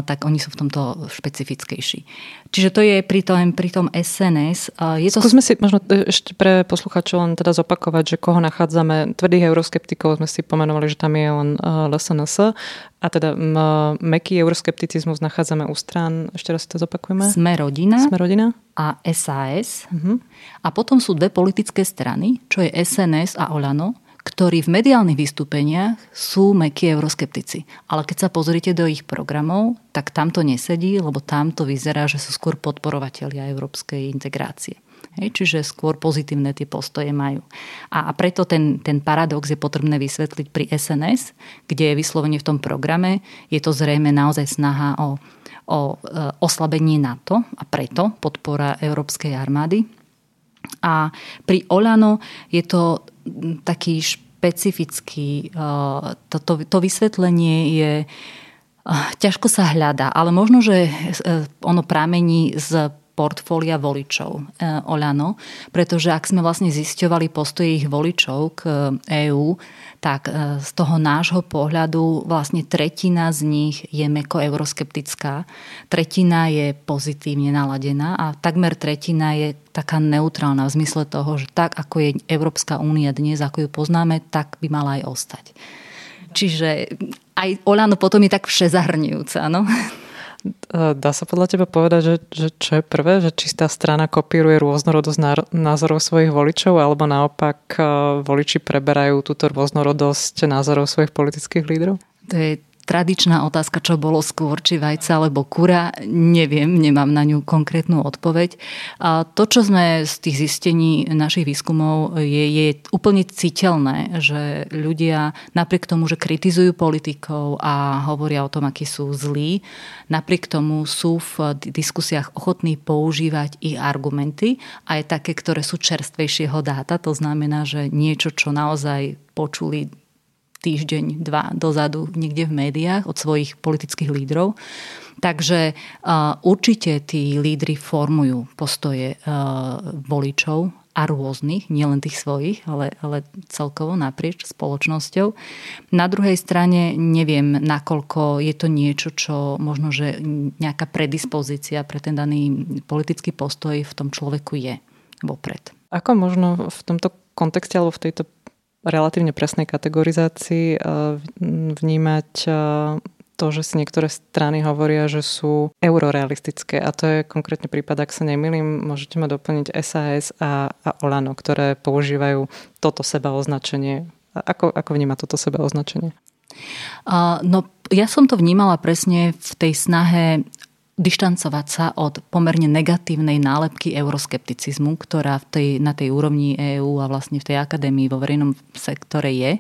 tak 0.05 0.27
oni 0.27 0.43
sú 0.43 0.51
v 0.51 0.67
tomto 0.67 1.07
špecifickejší. 1.07 2.03
Čiže 2.51 2.71
to 2.75 2.81
je 2.83 2.97
pri 3.07 3.23
tom, 3.23 3.55
pri 3.55 3.71
tom 3.71 3.87
SNS. 3.95 4.75
Je 4.99 5.09
to... 5.15 5.23
Skúsme 5.23 5.39
si 5.39 5.55
možno 5.63 5.79
ešte 5.87 6.35
pre 6.35 6.67
posluchačov 6.67 7.23
len 7.23 7.33
teda 7.39 7.55
zopakovať, 7.55 8.05
že 8.15 8.17
koho 8.19 8.43
nachádzame. 8.43 9.15
Tvrdých 9.15 9.55
euroskeptikov 9.55 10.19
sme 10.19 10.27
si 10.27 10.43
pomenovali, 10.43 10.91
že 10.91 10.99
tam 10.99 11.15
je 11.15 11.31
len 11.31 11.51
LSNS. 11.63 12.59
A 13.01 13.07
teda 13.09 13.33
meký 14.03 14.43
euroskepticizmus 14.43 15.23
nachádzame 15.23 15.65
u 15.65 15.75
strán, 15.79 16.29
ešte 16.35 16.51
raz 16.53 16.67
si 16.67 16.75
to 16.75 16.83
zopakujeme. 16.83 17.25
Sme 17.31 17.55
rodina. 17.55 18.03
Sme 18.03 18.19
rodina. 18.19 18.53
A 18.75 18.99
SAS. 19.09 19.87
Uh-huh. 19.89 20.19
A 20.61 20.69
potom 20.75 20.99
sú 20.99 21.15
dve 21.15 21.31
politické 21.31 21.87
strany, 21.87 22.43
čo 22.51 22.61
je 22.61 22.69
SNS 22.69 23.39
a 23.41 23.55
Olano, 23.55 23.95
ktorí 24.21 24.61
v 24.61 24.73
mediálnych 24.81 25.17
vystúpeniach 25.17 25.97
sú 26.13 26.53
mekí 26.53 26.93
euroskeptici. 26.93 27.65
Ale 27.89 28.05
keď 28.05 28.29
sa 28.29 28.33
pozrite 28.33 28.77
do 28.77 28.85
ich 28.85 29.09
programov, 29.09 29.81
tak 29.97 30.13
tam 30.13 30.29
to 30.29 30.45
nesedí, 30.45 31.01
lebo 31.01 31.25
tam 31.25 31.57
to 31.57 31.65
vyzerá, 31.65 32.05
že 32.05 32.21
sú 32.21 32.37
skôr 32.37 32.61
podporovatelia 32.61 33.49
európskej 33.49 34.13
integrácie. 34.13 34.77
Hej, 35.19 35.43
čiže 35.43 35.67
skôr 35.67 35.99
pozitívne 35.99 36.55
tie 36.55 36.71
postoje 36.71 37.11
majú. 37.11 37.43
A, 37.91 38.07
a 38.07 38.11
preto 38.15 38.47
ten, 38.47 38.79
ten 38.79 39.03
paradox 39.03 39.51
je 39.51 39.59
potrebné 39.59 39.99
vysvetliť 39.99 40.47
pri 40.53 40.71
SNS, 40.71 41.35
kde 41.67 41.91
je 41.91 41.99
vyslovene 41.99 42.39
v 42.39 42.47
tom 42.47 42.63
programe, 42.63 43.25
je 43.51 43.59
to 43.59 43.75
zrejme 43.75 44.15
naozaj 44.15 44.47
snaha 44.47 44.95
o, 45.03 45.19
o 45.67 45.81
e, 45.93 45.95
oslabenie 46.39 47.03
NATO 47.03 47.43
a 47.43 47.63
preto 47.67 48.15
podpora 48.23 48.79
Európskej 48.79 49.35
armády. 49.35 49.83
A 50.85 51.11
pri 51.43 51.67
Olano 51.73 52.23
je 52.53 52.63
to 52.63 53.03
taký 53.65 54.01
špecificky. 54.03 55.53
To, 55.55 56.37
to, 56.41 56.53
to 56.65 56.77
vysvetlenie 56.81 57.59
je 57.77 57.93
ťažko 59.21 59.47
sa 59.47 59.71
hľadá, 59.71 60.09
ale 60.09 60.33
možno, 60.33 60.65
že 60.65 60.89
ono 61.61 61.85
pramení 61.85 62.57
z 62.57 62.89
portfólia 63.21 63.77
voličov 63.77 64.33
e, 64.41 64.43
Olano, 64.89 65.37
pretože 65.69 66.09
ak 66.09 66.25
sme 66.25 66.41
vlastne 66.41 66.73
zisťovali 66.73 67.29
postoje 67.29 67.77
ich 67.77 67.85
voličov 67.85 68.41
k 68.57 68.61
EÚ, 69.29 69.61
tak 70.01 70.33
e, 70.33 70.57
z 70.65 70.71
toho 70.73 70.97
nášho 70.97 71.45
pohľadu 71.45 72.25
vlastne 72.25 72.65
tretina 72.65 73.29
z 73.29 73.45
nich 73.45 73.85
je 73.93 74.09
meko 74.09 74.41
euroskeptická, 74.41 75.45
tretina 75.93 76.49
je 76.49 76.73
pozitívne 76.73 77.53
naladená 77.53 78.17
a 78.17 78.33
takmer 78.33 78.73
tretina 78.73 79.37
je 79.37 79.53
taká 79.77 80.01
neutrálna 80.01 80.65
v 80.65 80.81
zmysle 80.81 81.05
toho, 81.05 81.37
že 81.37 81.53
tak 81.53 81.77
ako 81.77 81.97
je 82.01 82.11
Európska 82.25 82.81
únia 82.81 83.13
dnes, 83.13 83.45
ako 83.45 83.69
ju 83.69 83.69
poznáme, 83.69 84.25
tak 84.33 84.57
by 84.65 84.73
mala 84.73 84.97
aj 84.97 85.03
ostať. 85.05 85.45
Čiže 86.33 86.97
aj 87.37 87.69
Olano 87.69 88.01
potom 88.01 88.23
je 88.25 88.31
tak 88.33 88.49
všezahrňujúca. 88.49 89.51
No? 89.53 89.69
Dá 90.73 91.11
sa 91.13 91.29
podľa 91.29 91.47
teba 91.53 91.67
povedať, 91.69 92.01
že, 92.01 92.17
že 92.33 92.49
čo 92.57 92.71
je 92.81 92.83
prvé, 92.85 93.21
že 93.21 93.29
či 93.29 93.53
tá 93.53 93.69
strana 93.69 94.09
kopíruje 94.09 94.57
rôznorodosť 94.57 95.53
názorov 95.53 96.01
svojich 96.01 96.33
voličov, 96.33 96.81
alebo 96.81 97.05
naopak 97.05 97.77
e, 97.77 97.83
voliči 98.25 98.65
preberajú 98.65 99.21
túto 99.21 99.53
rôznorodosť 99.53 100.49
názorov 100.49 100.89
svojich 100.89 101.13
politických 101.13 101.69
lídrov? 101.69 102.01
To 102.33 102.35
je 102.41 102.57
tradičná 102.91 103.47
otázka, 103.47 103.79
čo 103.79 103.95
bolo 103.95 104.19
skôr, 104.19 104.59
či 104.59 104.83
vajca 104.83 105.23
alebo 105.23 105.47
kura, 105.47 105.95
neviem, 106.03 106.75
nemám 106.75 107.07
na 107.07 107.23
ňu 107.23 107.47
konkrétnu 107.47 108.03
odpoveď. 108.03 108.59
A 108.99 109.23
to, 109.23 109.47
čo 109.47 109.63
sme 109.63 110.03
z 110.03 110.15
tých 110.19 110.37
zistení 110.43 111.07
našich 111.07 111.47
výskumov, 111.47 112.19
je, 112.19 112.45
je 112.51 112.67
úplne 112.91 113.23
citeľné, 113.23 114.19
že 114.19 114.67
ľudia 114.75 115.39
napriek 115.55 115.87
tomu, 115.87 116.11
že 116.11 116.19
kritizujú 116.19 116.75
politikov 116.75 117.63
a 117.63 118.03
hovoria 118.11 118.43
o 118.43 118.51
tom, 118.51 118.67
akí 118.67 118.83
sú 118.83 119.15
zlí, 119.15 119.63
napriek 120.11 120.51
tomu 120.51 120.83
sú 120.83 121.23
v 121.23 121.55
diskusiách 121.63 122.35
ochotní 122.35 122.75
používať 122.75 123.63
ich 123.63 123.79
argumenty, 123.79 124.59
aj 124.91 125.15
také, 125.15 125.39
ktoré 125.39 125.63
sú 125.63 125.79
čerstvejšieho 125.79 126.59
dáta. 126.67 126.99
To 127.07 127.15
znamená, 127.15 127.63
že 127.63 127.87
niečo, 127.87 128.35
čo 128.35 128.51
naozaj 128.51 129.15
počuli 129.39 129.87
týždeň, 130.61 131.25
dva 131.25 131.51
dozadu 131.57 132.09
niekde 132.13 132.45
v 132.47 132.69
médiách 132.69 133.09
od 133.09 133.17
svojich 133.17 133.57
politických 133.59 134.13
lídrov. 134.13 134.57
Takže 135.21 135.77
uh, 135.77 136.41
určite 136.41 137.05
tí 137.05 137.37
lídry 137.37 137.77
formujú 137.77 138.49
postoje 138.57 139.21
uh, 139.21 139.81
voličov 140.09 140.73
a 140.91 141.07
rôznych, 141.07 141.71
nielen 141.71 142.03
tých 142.03 142.19
svojich, 142.19 142.67
ale, 142.67 142.91
ale 142.99 143.23
celkovo 143.47 143.95
naprieč 143.95 144.43
spoločnosťou. 144.43 145.33
Na 145.95 146.11
druhej 146.11 146.35
strane 146.35 146.99
neviem, 146.99 147.55
nakoľko 147.63 148.43
je 148.43 148.55
to 148.59 148.67
niečo, 148.67 149.09
čo 149.15 149.55
možno, 149.63 149.95
že 149.95 150.19
nejaká 150.59 150.91
predispozícia 150.91 151.87
pre 151.87 152.03
ten 152.03 152.19
daný 152.19 152.51
politický 152.91 153.31
postoj 153.31 153.87
v 153.87 153.93
tom 153.95 154.11
človeku 154.11 154.59
je 154.59 154.83
vopred. 155.23 155.71
Ako 155.95 156.19
možno 156.19 156.69
v 156.71 156.81
tomto 156.83 157.15
kontexte 157.39 157.79
alebo 157.79 157.95
v 157.95 158.03
tejto 158.11 158.23
relatívne 158.85 159.37
presnej 159.37 159.69
kategorizácii 159.69 160.77
eh, 160.77 160.81
vnímať 161.81 162.31
eh, 162.49 162.55
to, 163.41 163.49
že 163.49 163.73
si 163.73 163.75
niektoré 163.81 164.13
strany 164.13 164.61
hovoria, 164.61 165.09
že 165.09 165.25
sú 165.25 165.73
eurorealistické. 165.81 166.77
A 166.77 166.93
to 166.93 167.05
je 167.09 167.19
konkrétne 167.25 167.73
prípad, 167.73 168.05
ak 168.05 168.13
sa 168.13 168.29
nemýlim, 168.29 168.85
môžete 168.85 169.17
ma 169.17 169.33
doplniť 169.33 169.73
SAS 169.81 170.37
a, 170.37 170.69
a 170.69 170.91
Olano, 171.01 171.33
ktoré 171.33 171.73
používajú 171.73 172.53
toto 172.85 173.01
seba 173.01 173.33
označenie. 173.33 174.13
Ako, 174.37 174.69
ako 174.69 174.91
vníma 174.93 175.17
toto 175.17 175.41
seba 175.41 175.65
označenie? 175.65 176.13
Uh, 177.09 177.41
no, 177.41 177.65
ja 177.89 178.05
som 178.05 178.29
to 178.29 178.37
vnímala 178.37 178.77
presne 178.77 179.33
v 179.33 179.53
tej 179.57 179.73
snahe 179.73 180.45
dištancovať 181.01 181.67
sa 181.67 181.87
od 181.97 182.21
pomerne 182.29 182.69
negatívnej 182.69 183.41
nálepky 183.41 183.97
euroskepticizmu, 183.97 185.01
ktorá 185.01 185.41
v 185.41 185.47
tej, 185.49 185.69
na 185.81 185.97
tej 185.97 186.13
úrovni 186.13 186.53
EÚ 186.61 187.01
a 187.01 187.09
vlastne 187.09 187.41
v 187.41 187.49
tej 187.49 187.57
akadémii 187.57 188.13
vo 188.13 188.21
verejnom 188.21 188.53
sektore 188.77 189.33
je. 189.33 189.57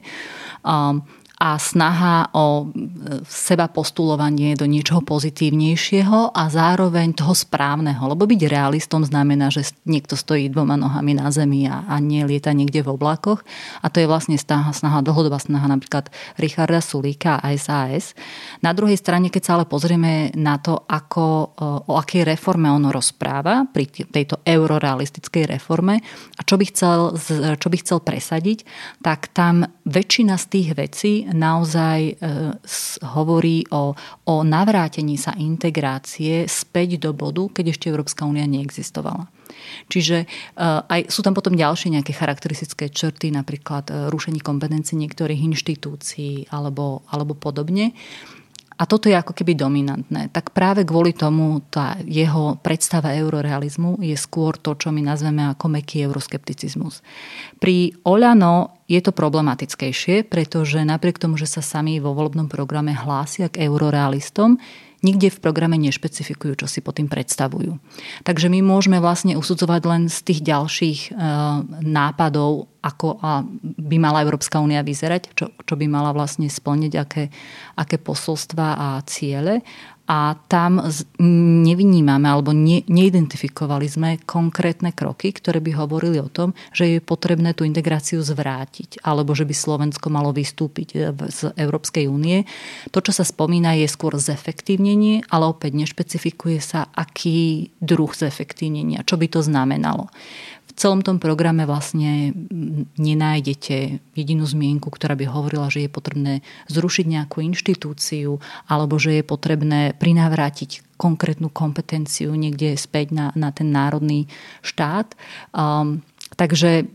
Um, 0.61 1.01
a 1.41 1.57
snaha 1.57 2.29
o 2.37 2.69
e, 2.69 3.25
seba 3.25 3.65
postulovanie 3.73 4.53
do 4.61 4.69
niečoho 4.69 5.01
pozitívnejšieho 5.01 6.37
a 6.37 6.43
zároveň 6.53 7.17
toho 7.17 7.33
správneho. 7.33 8.13
Lebo 8.13 8.29
byť 8.29 8.45
realistom 8.45 9.01
znamená, 9.09 9.49
že 9.49 9.73
niekto 9.89 10.21
stojí 10.21 10.53
dvoma 10.53 10.77
nohami 10.77 11.17
na 11.17 11.33
zemi 11.33 11.65
a, 11.65 11.89
a 11.89 11.97
nie 11.97 12.21
niekde 12.29 12.85
v 12.85 12.93
oblakoch. 12.93 13.41
A 13.81 13.89
to 13.89 14.05
je 14.05 14.07
vlastne 14.07 14.37
snaha, 14.37 14.77
snaha 14.77 15.01
dlhodobá 15.01 15.41
snaha 15.41 15.65
napríklad 15.65 16.13
Richarda 16.37 16.85
Sulíka 16.85 17.41
a 17.41 17.57
SAS. 17.57 18.13
Na 18.61 18.77
druhej 18.77 19.01
strane, 19.01 19.33
keď 19.33 19.43
sa 19.43 19.53
ale 19.57 19.65
pozrieme 19.65 20.37
na 20.37 20.61
to, 20.61 20.85
ako, 20.85 21.57
e, 21.57 21.67
o 21.89 21.97
akej 21.97 22.29
reforme 22.29 22.69
ono 22.69 22.93
rozpráva 22.93 23.65
pri 23.65 23.89
tejto 23.89 24.45
eurorealistickej 24.45 25.57
reforme 25.57 26.05
a 26.37 26.41
čo 26.45 26.61
by 26.61 26.65
chcel, 26.69 27.17
čo 27.57 27.69
by 27.73 27.77
chcel 27.81 28.05
presadiť, 28.05 28.69
tak 29.01 29.33
tam 29.33 29.65
väčšina 29.91 30.39
z 30.39 30.47
tých 30.47 30.69
vecí 30.79 31.13
naozaj 31.27 31.99
e, 32.07 32.15
hovorí 33.03 33.67
o, 33.75 33.93
o 34.31 34.35
navrátení 34.47 35.19
sa 35.19 35.35
integrácie 35.35 36.47
späť 36.47 37.03
do 37.03 37.11
bodu, 37.11 37.51
keď 37.51 37.75
ešte 37.75 37.91
Európska 37.91 38.23
únia 38.23 38.47
neexistovala. 38.47 39.27
Čiže 39.91 40.25
e, 40.25 40.27
aj 40.63 41.11
sú 41.11 41.27
tam 41.27 41.35
potom 41.35 41.59
ďalšie 41.59 41.99
nejaké 41.99 42.15
charakteristické 42.15 42.89
črty, 42.89 43.35
napríklad 43.35 43.91
e, 43.91 43.95
rušení 44.09 44.39
kompetencií 44.39 44.95
niektorých 44.95 45.43
inštitúcií 45.51 46.55
alebo, 46.55 47.03
alebo 47.11 47.35
podobne. 47.35 47.93
A 48.81 48.89
toto 48.89 49.13
je 49.13 49.17
ako 49.17 49.37
keby 49.37 49.61
dominantné. 49.61 50.33
Tak 50.33 50.57
práve 50.57 50.89
kvôli 50.89 51.13
tomu 51.13 51.61
tá 51.69 52.01
jeho 52.09 52.57
predstava 52.65 53.13
eurorealizmu 53.13 54.01
je 54.01 54.17
skôr 54.17 54.57
to, 54.57 54.73
čo 54.73 54.89
my 54.89 55.05
nazveme 55.05 55.45
ako 55.53 55.69
meký 55.69 56.09
euroskepticizmus. 56.09 57.05
Pri 57.61 57.93
Oľano 58.09 58.81
je 58.89 59.05
to 59.05 59.13
problematickejšie, 59.13 60.25
pretože 60.25 60.81
napriek 60.81 61.21
tomu, 61.21 61.37
že 61.37 61.45
sa 61.45 61.61
sami 61.61 62.01
vo 62.01 62.17
volebnom 62.17 62.49
programe 62.49 62.97
hlásia 62.97 63.53
k 63.53 63.69
eurorealistom, 63.69 64.57
nikde 65.01 65.33
v 65.33 65.43
programe 65.43 65.81
nešpecifikujú, 65.81 66.61
čo 66.61 66.67
si 66.69 66.85
pod 66.85 67.01
tým 67.01 67.09
predstavujú. 67.09 67.81
Takže 68.25 68.53
my 68.53 68.61
môžeme 68.61 69.01
vlastne 69.01 69.37
usudzovať 69.37 69.83
len 69.89 70.03
z 70.13 70.19
tých 70.25 70.41
ďalších 70.45 71.01
e, 71.09 71.11
nápadov, 71.85 72.69
ako 72.81 73.21
by 73.61 73.97
mala 74.01 74.25
Európska 74.25 74.57
únia 74.57 74.81
vyzerať, 74.81 75.37
čo, 75.37 75.53
čo 75.53 75.75
by 75.77 75.85
mala 75.85 76.17
vlastne 76.17 76.49
splniť, 76.49 76.93
aké, 76.97 77.29
aké 77.77 78.01
posolstva 78.01 78.67
a 78.77 78.89
ciele 79.05 79.61
a 80.11 80.35
tam 80.51 80.83
nevynímame 81.63 82.27
alebo 82.27 82.51
ne, 82.51 82.83
neidentifikovali 82.91 83.87
sme 83.87 84.19
konkrétne 84.27 84.91
kroky, 84.91 85.31
ktoré 85.31 85.63
by 85.63 85.79
hovorili 85.79 86.19
o 86.19 86.27
tom, 86.27 86.51
že 86.75 86.99
je 86.99 86.99
potrebné 86.99 87.55
tú 87.55 87.63
integráciu 87.63 88.19
zvrátiť 88.19 89.07
alebo 89.07 89.39
že 89.39 89.47
by 89.47 89.55
Slovensko 89.55 90.11
malo 90.11 90.35
vystúpiť 90.35 90.89
e, 90.99 91.15
z 91.31 91.55
Európskej 91.55 92.11
únie. 92.11 92.43
To, 92.91 92.99
čo 92.99 93.15
sa 93.15 93.23
spomína, 93.23 93.79
je 93.79 93.87
skôr 93.87 94.19
zefektívnenie, 94.19 95.31
ale 95.31 95.47
opäť 95.47 95.79
nešpecifikuje 95.79 96.59
sa, 96.59 96.91
aký 96.91 97.71
druh 97.79 98.11
zefektívnenia, 98.11 99.07
čo 99.07 99.15
by 99.15 99.31
to 99.31 99.47
znamenalo 99.47 100.11
celom 100.81 101.05
tom 101.05 101.21
programe 101.21 101.69
vlastne 101.69 102.33
nenájdete 102.97 104.01
jedinú 104.17 104.49
zmienku, 104.49 104.89
ktorá 104.89 105.13
by 105.13 105.29
hovorila, 105.29 105.69
že 105.69 105.85
je 105.85 105.93
potrebné 105.93 106.35
zrušiť 106.73 107.05
nejakú 107.05 107.45
inštitúciu 107.45 108.41
alebo 108.65 108.97
že 108.97 109.21
je 109.21 109.25
potrebné 109.29 109.93
prinávrátiť 110.01 110.97
konkrétnu 110.97 111.53
kompetenciu 111.53 112.33
niekde 112.33 112.81
späť 112.81 113.13
na, 113.13 113.27
na 113.37 113.53
ten 113.53 113.69
národný 113.69 114.25
štát. 114.65 115.13
Um, 115.53 116.01
takže 116.41 116.89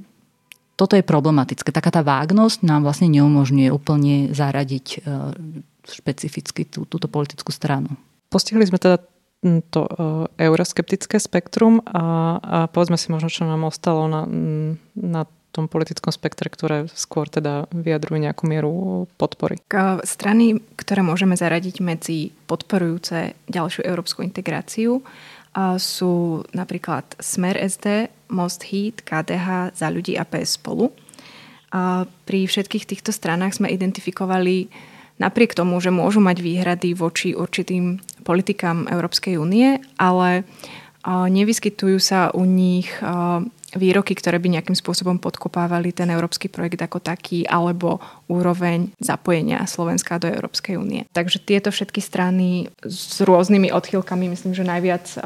toto 0.74 0.98
je 0.98 1.06
problematické. 1.06 1.70
Taká 1.70 1.94
tá 1.94 2.02
vágnosť 2.02 2.66
nám 2.66 2.90
vlastne 2.90 3.08
neumožňuje 3.14 3.70
úplne 3.70 4.34
zaradiť 4.34 5.06
uh, 5.06 5.30
špecificky 5.86 6.66
tú, 6.66 6.90
túto 6.90 7.06
politickú 7.06 7.54
stranu. 7.54 7.94
Postihli 8.34 8.66
sme 8.66 8.82
teda 8.82 8.98
to 9.70 9.86
e, 9.86 9.92
euroskeptické 10.42 11.22
spektrum 11.22 11.80
a, 11.86 12.02
a 12.42 12.58
povedzme 12.70 12.98
si 12.98 13.14
možno, 13.14 13.30
čo 13.30 13.46
nám 13.46 13.70
ostalo 13.70 14.10
na, 14.10 14.26
na 14.98 15.30
tom 15.56 15.72
politickom 15.72 16.12
spektre, 16.12 16.52
ktoré 16.52 16.92
skôr 16.92 17.32
teda 17.32 17.72
vyjadrujú 17.72 18.20
nejakú 18.20 18.44
mieru 18.44 19.08
podpory. 19.16 19.64
Strany, 20.04 20.60
ktoré 20.76 21.00
môžeme 21.00 21.40
zaradiť 21.40 21.80
medzi 21.80 22.36
podporujúce 22.44 23.40
ďalšiu 23.48 23.88
európsku 23.88 24.20
integráciu, 24.20 25.00
sú 25.80 26.44
napríklad 26.52 27.16
Smer 27.24 27.56
SD, 27.56 28.12
Most 28.36 28.68
Heat, 28.68 29.08
KDH, 29.08 29.72
Za 29.80 29.88
ľudí 29.88 30.20
a 30.20 30.28
PS 30.28 30.60
spolu. 30.60 30.92
Pri 32.28 32.40
všetkých 32.44 32.84
týchto 32.84 33.16
stranách 33.16 33.64
sme 33.64 33.72
identifikovali 33.72 34.68
napriek 35.22 35.56
tomu, 35.56 35.80
že 35.80 35.92
môžu 35.94 36.20
mať 36.20 36.42
výhrady 36.44 36.94
voči 36.98 37.36
určitým 37.36 38.00
politikám 38.28 38.88
Európskej 38.92 39.38
únie, 39.40 39.80
ale 39.96 40.44
nevyskytujú 41.06 42.00
sa 42.02 42.34
u 42.34 42.46
nich 42.50 42.90
výroky, 43.76 44.16
ktoré 44.16 44.40
by 44.40 44.56
nejakým 44.56 44.74
spôsobom 44.74 45.20
podkopávali 45.20 45.92
ten 45.92 46.08
európsky 46.08 46.48
projekt 46.48 46.80
ako 46.80 47.04
taký, 47.04 47.44
alebo 47.44 48.00
úroveň 48.32 48.96
zapojenia 49.04 49.68
Slovenska 49.68 50.16
do 50.16 50.32
Európskej 50.32 50.80
únie. 50.80 51.04
Takže 51.12 51.44
tieto 51.44 51.76
všetky 51.76 52.00
strany 52.00 52.72
s 52.82 53.20
rôznymi 53.20 53.76
odchýlkami, 53.76 54.32
myslím, 54.32 54.56
že 54.56 54.64
najviac 54.64 55.20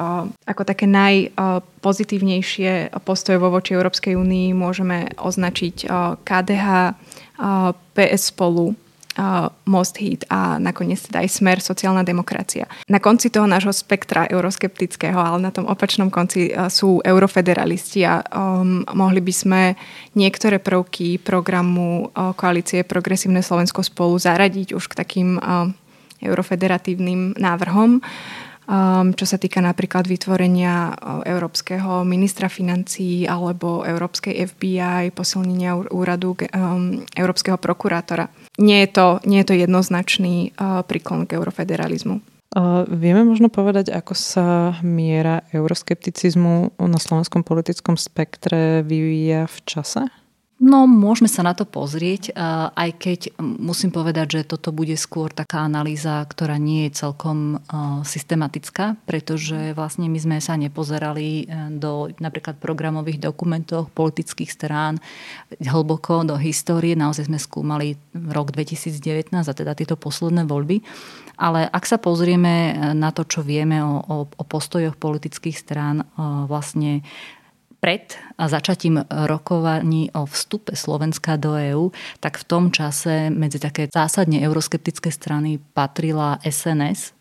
ako 0.49 0.65
také 0.65 0.89
najpozitívnejšie 0.89 2.89
postoje 3.06 3.38
vo 3.38 3.54
voči 3.54 3.78
Európskej 3.78 4.17
únii 4.17 4.58
môžeme 4.58 5.13
označiť 5.15 5.86
KDH, 6.25 6.97
PS 7.93 8.34
spolu, 8.34 8.73
Most 9.65 10.00
Hit 10.00 10.24
a 10.30 10.62
nakoniec 10.62 11.02
teda 11.02 11.26
aj 11.26 11.30
Smer, 11.41 11.58
sociálna 11.60 12.06
demokracia. 12.08 12.69
Na 12.88 13.02
konci 13.04 13.28
toho 13.28 13.50
nášho 13.50 13.74
spektra 13.74 14.30
euroskeptického, 14.30 15.17
ale 15.17 15.43
na 15.43 15.52
tom 15.52 15.67
opačnom 15.67 16.08
konci 16.08 16.54
sú 16.72 17.04
eurofederalisti 17.04 18.06
a 18.08 18.24
um, 18.32 18.86
mohli 18.95 19.19
by 19.19 19.34
sme 19.34 19.62
niektoré 20.15 20.62
prvky 20.62 21.19
programu 21.19 22.08
uh, 22.13 22.32
koalície 22.38 22.88
Progresívne 22.88 23.43
Slovensko 23.43 23.84
spolu 23.84 24.15
zaradiť 24.15 24.78
už 24.78 24.88
k 24.88 24.98
takým 25.04 25.36
uh, 25.36 25.67
eurofederatívnym 26.24 27.36
návrhom. 27.36 28.00
Um, 28.69 29.17
čo 29.17 29.26
sa 29.26 29.41
týka 29.41 29.65
napríklad 29.65 30.06
vytvorenia 30.06 30.93
európskeho 31.26 32.06
ministra 32.06 32.45
financí 32.54 33.26
alebo 33.26 33.82
európskej 33.82 34.45
FBI, 34.54 35.10
posilnenia 35.10 35.74
úradu 35.89 36.38
um, 36.38 37.02
európskeho 37.17 37.58
prokurátora. 37.58 38.30
Nie 38.60 38.84
je 38.84 38.89
to, 38.91 39.08
nie 39.24 39.39
je 39.39 39.48
to 39.48 39.56
jednoznačný 39.56 40.52
uh, 40.60 40.84
príklon 40.84 41.24
k 41.24 41.39
eurofederalizmu. 41.39 42.19
Uh, 42.50 42.84
vieme 42.91 43.24
možno 43.24 43.48
povedať, 43.48 43.93
ako 43.93 44.13
sa 44.17 44.48
miera 44.84 45.48
euroskepticizmu 45.56 46.76
na 46.76 47.00
slovenskom 47.00 47.48
politickom 47.48 47.95
spektre 47.95 48.84
vyvíja 48.84 49.48
v 49.48 49.58
čase? 49.63 50.02
No, 50.60 50.84
môžeme 50.91 51.32
sa 51.32 51.39
na 51.39 51.56
to 51.56 51.63
pozrieť, 51.63 52.36
aj 52.76 52.89
keď 53.00 53.19
musím 53.39 53.95
povedať, 53.95 54.28
že 54.28 54.41
toto 54.43 54.76
bude 54.76 54.91
skôr 55.00 55.32
taká 55.32 55.63
analýza, 55.63 56.19
ktorá 56.28 56.60
nie 56.60 56.91
je 56.91 57.00
celkom 57.00 57.63
systematická, 58.04 59.00
pretože 59.08 59.72
vlastne 59.72 60.12
my 60.12 60.19
sme 60.19 60.38
sa 60.43 60.60
nepozerali 60.60 61.48
e, 61.48 61.72
do 61.80 62.12
napríklad 62.19 62.60
programových 62.60 63.24
dokumentov 63.24 63.88
politických 63.95 64.52
strán 64.52 65.00
hlboko 65.63 66.28
do 66.28 66.36
histórie. 66.36 66.91
Naozaj 66.91 67.32
sme 67.32 67.39
skúmali 67.39 67.95
rok 68.12 68.52
2019 68.52 69.32
a 69.32 69.54
teda 69.56 69.72
tieto 69.80 69.95
posledné 69.95 70.43
voľby. 70.43 70.84
Ale 71.39 71.72
ak 71.72 71.88
sa 71.88 71.95
pozrieme 71.95 72.52
e, 72.52 72.72
na 73.00 73.15
to, 73.15 73.24
čo 73.24 73.48
vieme 73.48 73.80
o, 73.80 74.04
o, 74.04 74.17
o 74.28 74.43
postojoch 74.43 75.00
politických 75.00 75.56
strán, 75.56 76.04
vlastne 76.19 77.00
pred 77.80 78.18
začatím 78.48 79.04
rokovaní 79.10 80.12
o 80.12 80.26
vstupe 80.26 80.76
Slovenska 80.76 81.36
do 81.36 81.54
EÚ, 81.54 81.92
tak 82.20 82.38
v 82.38 82.44
tom 82.44 82.72
čase 82.72 83.30
medzi 83.30 83.60
také 83.60 83.88
zásadne 83.94 84.44
euroskeptické 84.44 85.12
strany 85.12 85.60
patrila 85.74 86.39
SNS, 86.44 87.18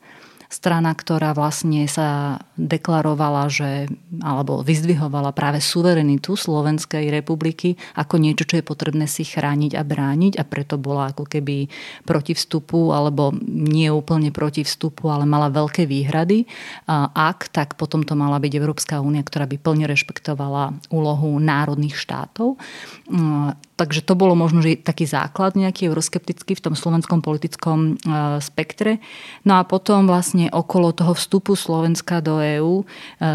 strana, 0.49 0.97
ktorá 0.97 1.37
vlastne 1.37 1.85
sa 1.85 2.41
deklarovala, 2.57 3.53
že, 3.53 3.93
alebo 4.25 4.65
vyzdvihovala 4.65 5.37
práve 5.37 5.61
suverenitu 5.61 6.41
Slovenskej 6.41 7.13
republiky 7.13 7.77
ako 8.01 8.17
niečo, 8.17 8.49
čo 8.49 8.57
je 8.59 8.65
potrebné 8.65 9.05
si 9.05 9.29
chrániť 9.29 9.77
a 9.77 9.85
brániť 9.85 10.41
a 10.41 10.49
preto 10.49 10.81
bola 10.81 11.13
ako 11.13 11.29
keby 11.29 11.69
proti 12.09 12.33
vstupu, 12.33 12.97
alebo 12.97 13.37
nie 13.45 13.93
úplne 13.93 14.33
proti 14.33 14.65
vstupu, 14.65 15.13
ale 15.13 15.29
mala 15.29 15.53
veľké 15.53 15.85
výhrady. 15.85 16.49
Ak, 17.13 17.53
tak 17.53 17.77
potom 17.77 18.01
to 18.01 18.17
mala 18.17 18.41
byť 18.41 18.53
Európska 18.57 19.05
únia, 19.05 19.21
ktorá 19.21 19.45
by 19.45 19.61
plne 19.61 19.85
rešpektovala 19.85 20.73
úlohu 20.89 21.37
národných 21.37 21.93
štátov. 21.93 22.57
Takže 23.79 24.03
to 24.03 24.19
bolo 24.19 24.35
možno, 24.35 24.59
že 24.59 24.75
taký 24.83 25.07
základ 25.07 25.55
nejaký 25.55 25.87
euroskeptický 25.87 26.59
v 26.59 26.65
tom 26.67 26.75
slovenskom 26.75 27.23
politickom 27.23 27.95
e, 27.95 28.43
spektre. 28.43 28.99
No 29.47 29.63
a 29.63 29.63
potom 29.63 30.11
vlastne 30.11 30.51
okolo 30.51 30.91
toho 30.91 31.15
vstupu 31.15 31.55
Slovenska 31.55 32.19
do 32.19 32.43
EÚ 32.43 32.83
e, 32.83 32.85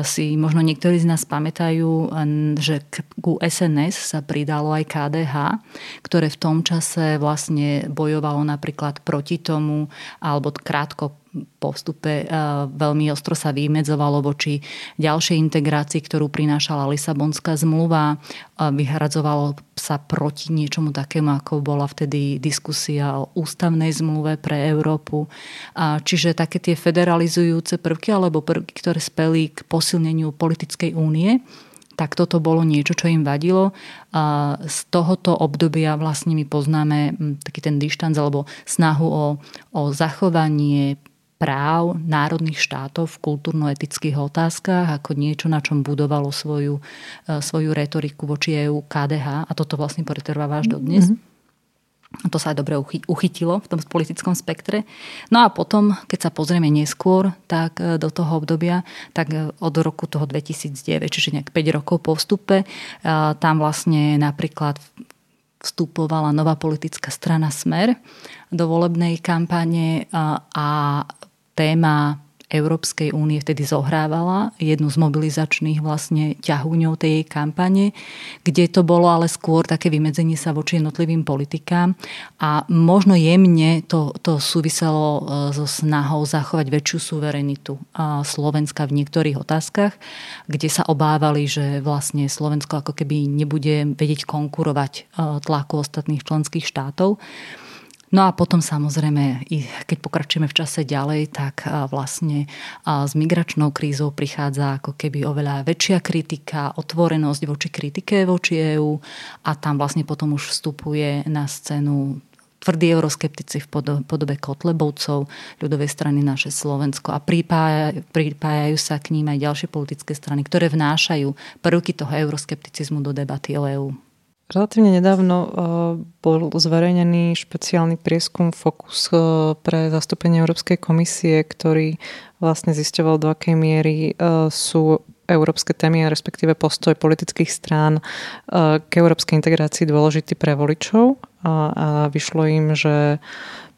si 0.03 0.35
možno 0.35 0.59
niektorí 0.59 0.99
z 0.99 1.07
nás 1.07 1.23
pamätajú, 1.23 2.11
že 2.59 2.83
ku 3.23 3.39
SNS 3.39 3.95
sa 3.95 4.19
pridalo 4.19 4.75
aj 4.75 4.83
KDH, 4.83 5.35
ktoré 6.03 6.27
v 6.27 6.41
tom 6.43 6.59
čase 6.59 7.15
vlastne 7.15 7.87
bojovalo 7.87 8.43
napríklad 8.43 8.99
proti 8.99 9.39
tomu, 9.39 9.87
alebo 10.19 10.51
krátko 10.51 11.22
po 11.57 11.73
vstupe 11.73 12.23
eh, 12.23 12.27
veľmi 12.69 13.09
ostro 13.09 13.33
sa 13.33 13.49
vymedzovalo 13.49 14.21
voči 14.21 14.61
ďalšej 15.01 15.37
integrácii, 15.49 16.01
ktorú 16.05 16.29
prinášala 16.29 16.89
Lisabonská 16.89 17.57
zmluva. 17.57 18.21
Vyhradzovalo 18.53 19.57
sa 19.73 19.97
proti 19.97 20.53
niečomu 20.53 20.93
takému, 20.93 21.41
ako 21.41 21.59
bola 21.65 21.89
vtedy 21.89 22.37
diskusia 22.37 23.17
o 23.17 23.33
ústavnej 23.33 23.89
zmluve 23.89 24.37
pre 24.37 24.69
Európu. 24.69 25.25
Čiže 25.75 26.37
také 26.37 26.61
tie 26.61 26.77
federalizujúce 26.77 27.81
prvky 27.81 28.13
alebo 28.13 28.45
prvky, 28.45 28.77
ktoré 28.77 29.01
speli 29.01 29.49
k 29.51 29.65
posilneniu 29.65 30.31
politickej 30.31 30.93
únie, 30.93 31.41
tak 31.93 32.17
toto 32.17 32.41
bolo 32.41 32.65
niečo, 32.65 32.97
čo 32.97 33.09
im 33.09 33.21
vadilo. 33.21 33.71
Z 34.65 34.77
tohoto 34.89 35.33
obdobia 35.33 35.93
vlastne 35.97 36.33
my 36.33 36.45
poznáme 36.45 37.13
hm, 37.13 37.33
taký 37.45 37.59
ten 37.61 37.77
dištanc 37.77 38.17
alebo 38.17 38.49
snahu 38.65 39.07
o, 39.07 39.25
o 39.73 39.81
zachovanie 39.93 40.97
práv 41.41 41.99
národných 41.99 42.59
štátov 42.59 43.09
v 43.17 43.21
kultúrno-etických 43.21 44.15
otázkach 44.15 44.87
ako 45.01 45.17
niečo, 45.17 45.51
na 45.51 45.59
čom 45.59 45.83
budovalo 45.83 46.31
svoju, 46.31 46.79
e, 47.27 47.41
svoju 47.41 47.75
retoriku 47.75 48.23
voči 48.29 48.55
EU 48.63 48.79
KDH 48.85 49.49
a 49.49 49.51
toto 49.51 49.75
vlastne 49.75 50.07
pretrváva 50.07 50.63
až 50.63 50.71
do 50.71 50.79
dnes. 50.79 51.11
Mm-hmm. 51.11 51.31
To 52.29 52.37
sa 52.37 52.53
aj 52.53 52.61
dobre 52.61 52.77
uchytilo 53.09 53.57
v 53.57 53.67
tom 53.73 53.81
politickom 53.81 54.37
spektre. 54.37 54.85
No 55.33 55.41
a 55.41 55.49
potom, 55.49 55.97
keď 56.05 56.29
sa 56.29 56.31
pozrieme 56.31 56.69
neskôr, 56.69 57.33
tak 57.49 57.81
e, 57.81 57.97
do 57.97 58.07
toho 58.13 58.39
obdobia, 58.39 58.85
tak 59.11 59.33
e, 59.33 59.49
od 59.49 59.73
roku 59.81 60.05
toho 60.05 60.29
2009, 60.29 61.09
čiže 61.09 61.33
nejak 61.33 61.49
5 61.49 61.75
rokov 61.75 61.97
po 62.05 62.13
vstupe, 62.13 62.63
tam 63.41 63.55
vlastne 63.57 64.15
napríklad 64.21 64.77
vstupovala 65.63 66.35
nová 66.35 66.59
politická 66.59 67.07
strana 67.07 67.47
Smer 67.47 67.95
do 68.51 68.67
volebnej 68.67 69.23
kampane 69.23 70.11
a 70.11 70.67
téma 71.53 72.23
Európskej 72.53 73.17
únie 73.17 73.41
vtedy 73.41 73.65
zohrávala 73.65 74.53
jednu 74.61 74.85
z 74.93 75.01
mobilizačných 75.01 75.81
vlastne 75.81 76.37
ťahúňov 76.37 77.01
tej 77.01 77.11
jej 77.19 77.25
kampane, 77.25 77.97
kde 78.45 78.69
to 78.69 78.85
bolo 78.85 79.09
ale 79.09 79.25
skôr 79.25 79.65
také 79.65 79.89
vymedzenie 79.89 80.37
sa 80.37 80.53
voči 80.53 80.77
jednotlivým 80.77 81.25
politikám 81.25 81.97
a 82.37 82.61
možno 82.69 83.17
jemne 83.17 83.81
to, 83.89 84.13
to 84.21 84.37
súviselo 84.37 85.09
e, 85.17 85.21
so 85.57 85.65
snahou 85.65 86.21
zachovať 86.29 86.69
väčšiu 86.69 86.97
suverenitu 87.01 87.73
Slovenska 88.21 88.85
v 88.85 89.01
niektorých 89.01 89.41
otázkach, 89.41 89.97
kde 90.45 90.69
sa 90.69 90.85
obávali, 90.85 91.49
že 91.49 91.81
vlastne 91.81 92.29
Slovensko 92.29 92.85
ako 92.85 92.93
keby 92.93 93.25
nebude 93.25 93.97
vedieť 93.97 94.29
konkurovať 94.29 94.93
e, 94.93 95.01
tlaku 95.41 95.81
ostatných 95.81 96.21
členských 96.21 96.69
štátov. 96.69 97.17
No 98.13 98.29
a 98.29 98.31
potom 98.31 98.61
samozrejme, 98.61 99.49
keď 99.89 99.97
pokračujeme 99.97 100.45
v 100.45 100.53
čase 100.53 100.85
ďalej, 100.85 101.33
tak 101.33 101.65
vlastne 101.89 102.45
s 102.85 103.17
migračnou 103.17 103.73
krízou 103.73 104.13
prichádza 104.13 104.77
ako 104.77 104.93
keby 104.93 105.25
oveľa 105.25 105.65
väčšia 105.65 105.97
kritika, 105.97 106.77
otvorenosť 106.77 107.41
voči 107.49 107.73
kritike 107.73 108.29
voči 108.29 108.77
EÚ 108.77 109.01
a 109.49 109.57
tam 109.57 109.81
vlastne 109.81 110.05
potom 110.05 110.37
už 110.37 110.53
vstupuje 110.53 111.25
na 111.25 111.49
scénu 111.49 112.21
tvrdí 112.61 112.93
euroskeptici 112.93 113.65
v 113.65 113.67
podobe 114.05 114.37
Kotlebovcov, 114.37 115.27
ľudovej 115.59 115.89
strany 115.89 116.21
naše 116.21 116.53
Slovensko 116.53 117.11
a 117.11 117.19
pripájajú, 117.19 118.07
pripájajú 118.13 118.77
sa 118.77 119.01
k 119.01 119.11
ním 119.17 119.33
aj 119.33 119.41
ďalšie 119.41 119.67
politické 119.73 120.13
strany, 120.13 120.45
ktoré 120.45 120.69
vnášajú 120.69 121.33
prvky 121.59 121.97
toho 121.97 122.13
euroskepticizmu 122.13 123.01
do 123.01 123.09
debaty 123.11 123.57
o 123.57 123.65
EÚ. 123.65 124.12
Relatívne 124.53 124.93
nedávno 124.93 125.37
uh, 125.41 125.49
bol 126.21 126.53
zverejnený 126.53 127.33
špeciálny 127.33 127.97
prieskum 127.97 128.53
Focus 128.53 129.09
uh, 129.09 129.57
pre 129.57 129.89
zastúpenie 129.89 130.45
Európskej 130.45 130.77
komisie, 130.77 131.41
ktorý 131.41 131.97
vlastne 132.37 132.77
zisťoval, 132.77 133.17
do 133.17 133.33
akej 133.33 133.57
miery 133.57 134.13
uh, 134.13 134.53
sú 134.53 135.01
európske 135.25 135.73
témy, 135.73 136.05
respektíve 136.05 136.53
postoj 136.53 136.99
politických 136.99 137.47
strán 137.47 138.03
k 138.51 138.91
európskej 138.91 139.39
integrácii 139.39 139.87
dôležitý 139.87 140.35
pre 140.35 140.51
voličov. 140.51 141.15
A 141.47 142.11
vyšlo 142.11 142.43
im, 142.43 142.75
že 142.75 143.23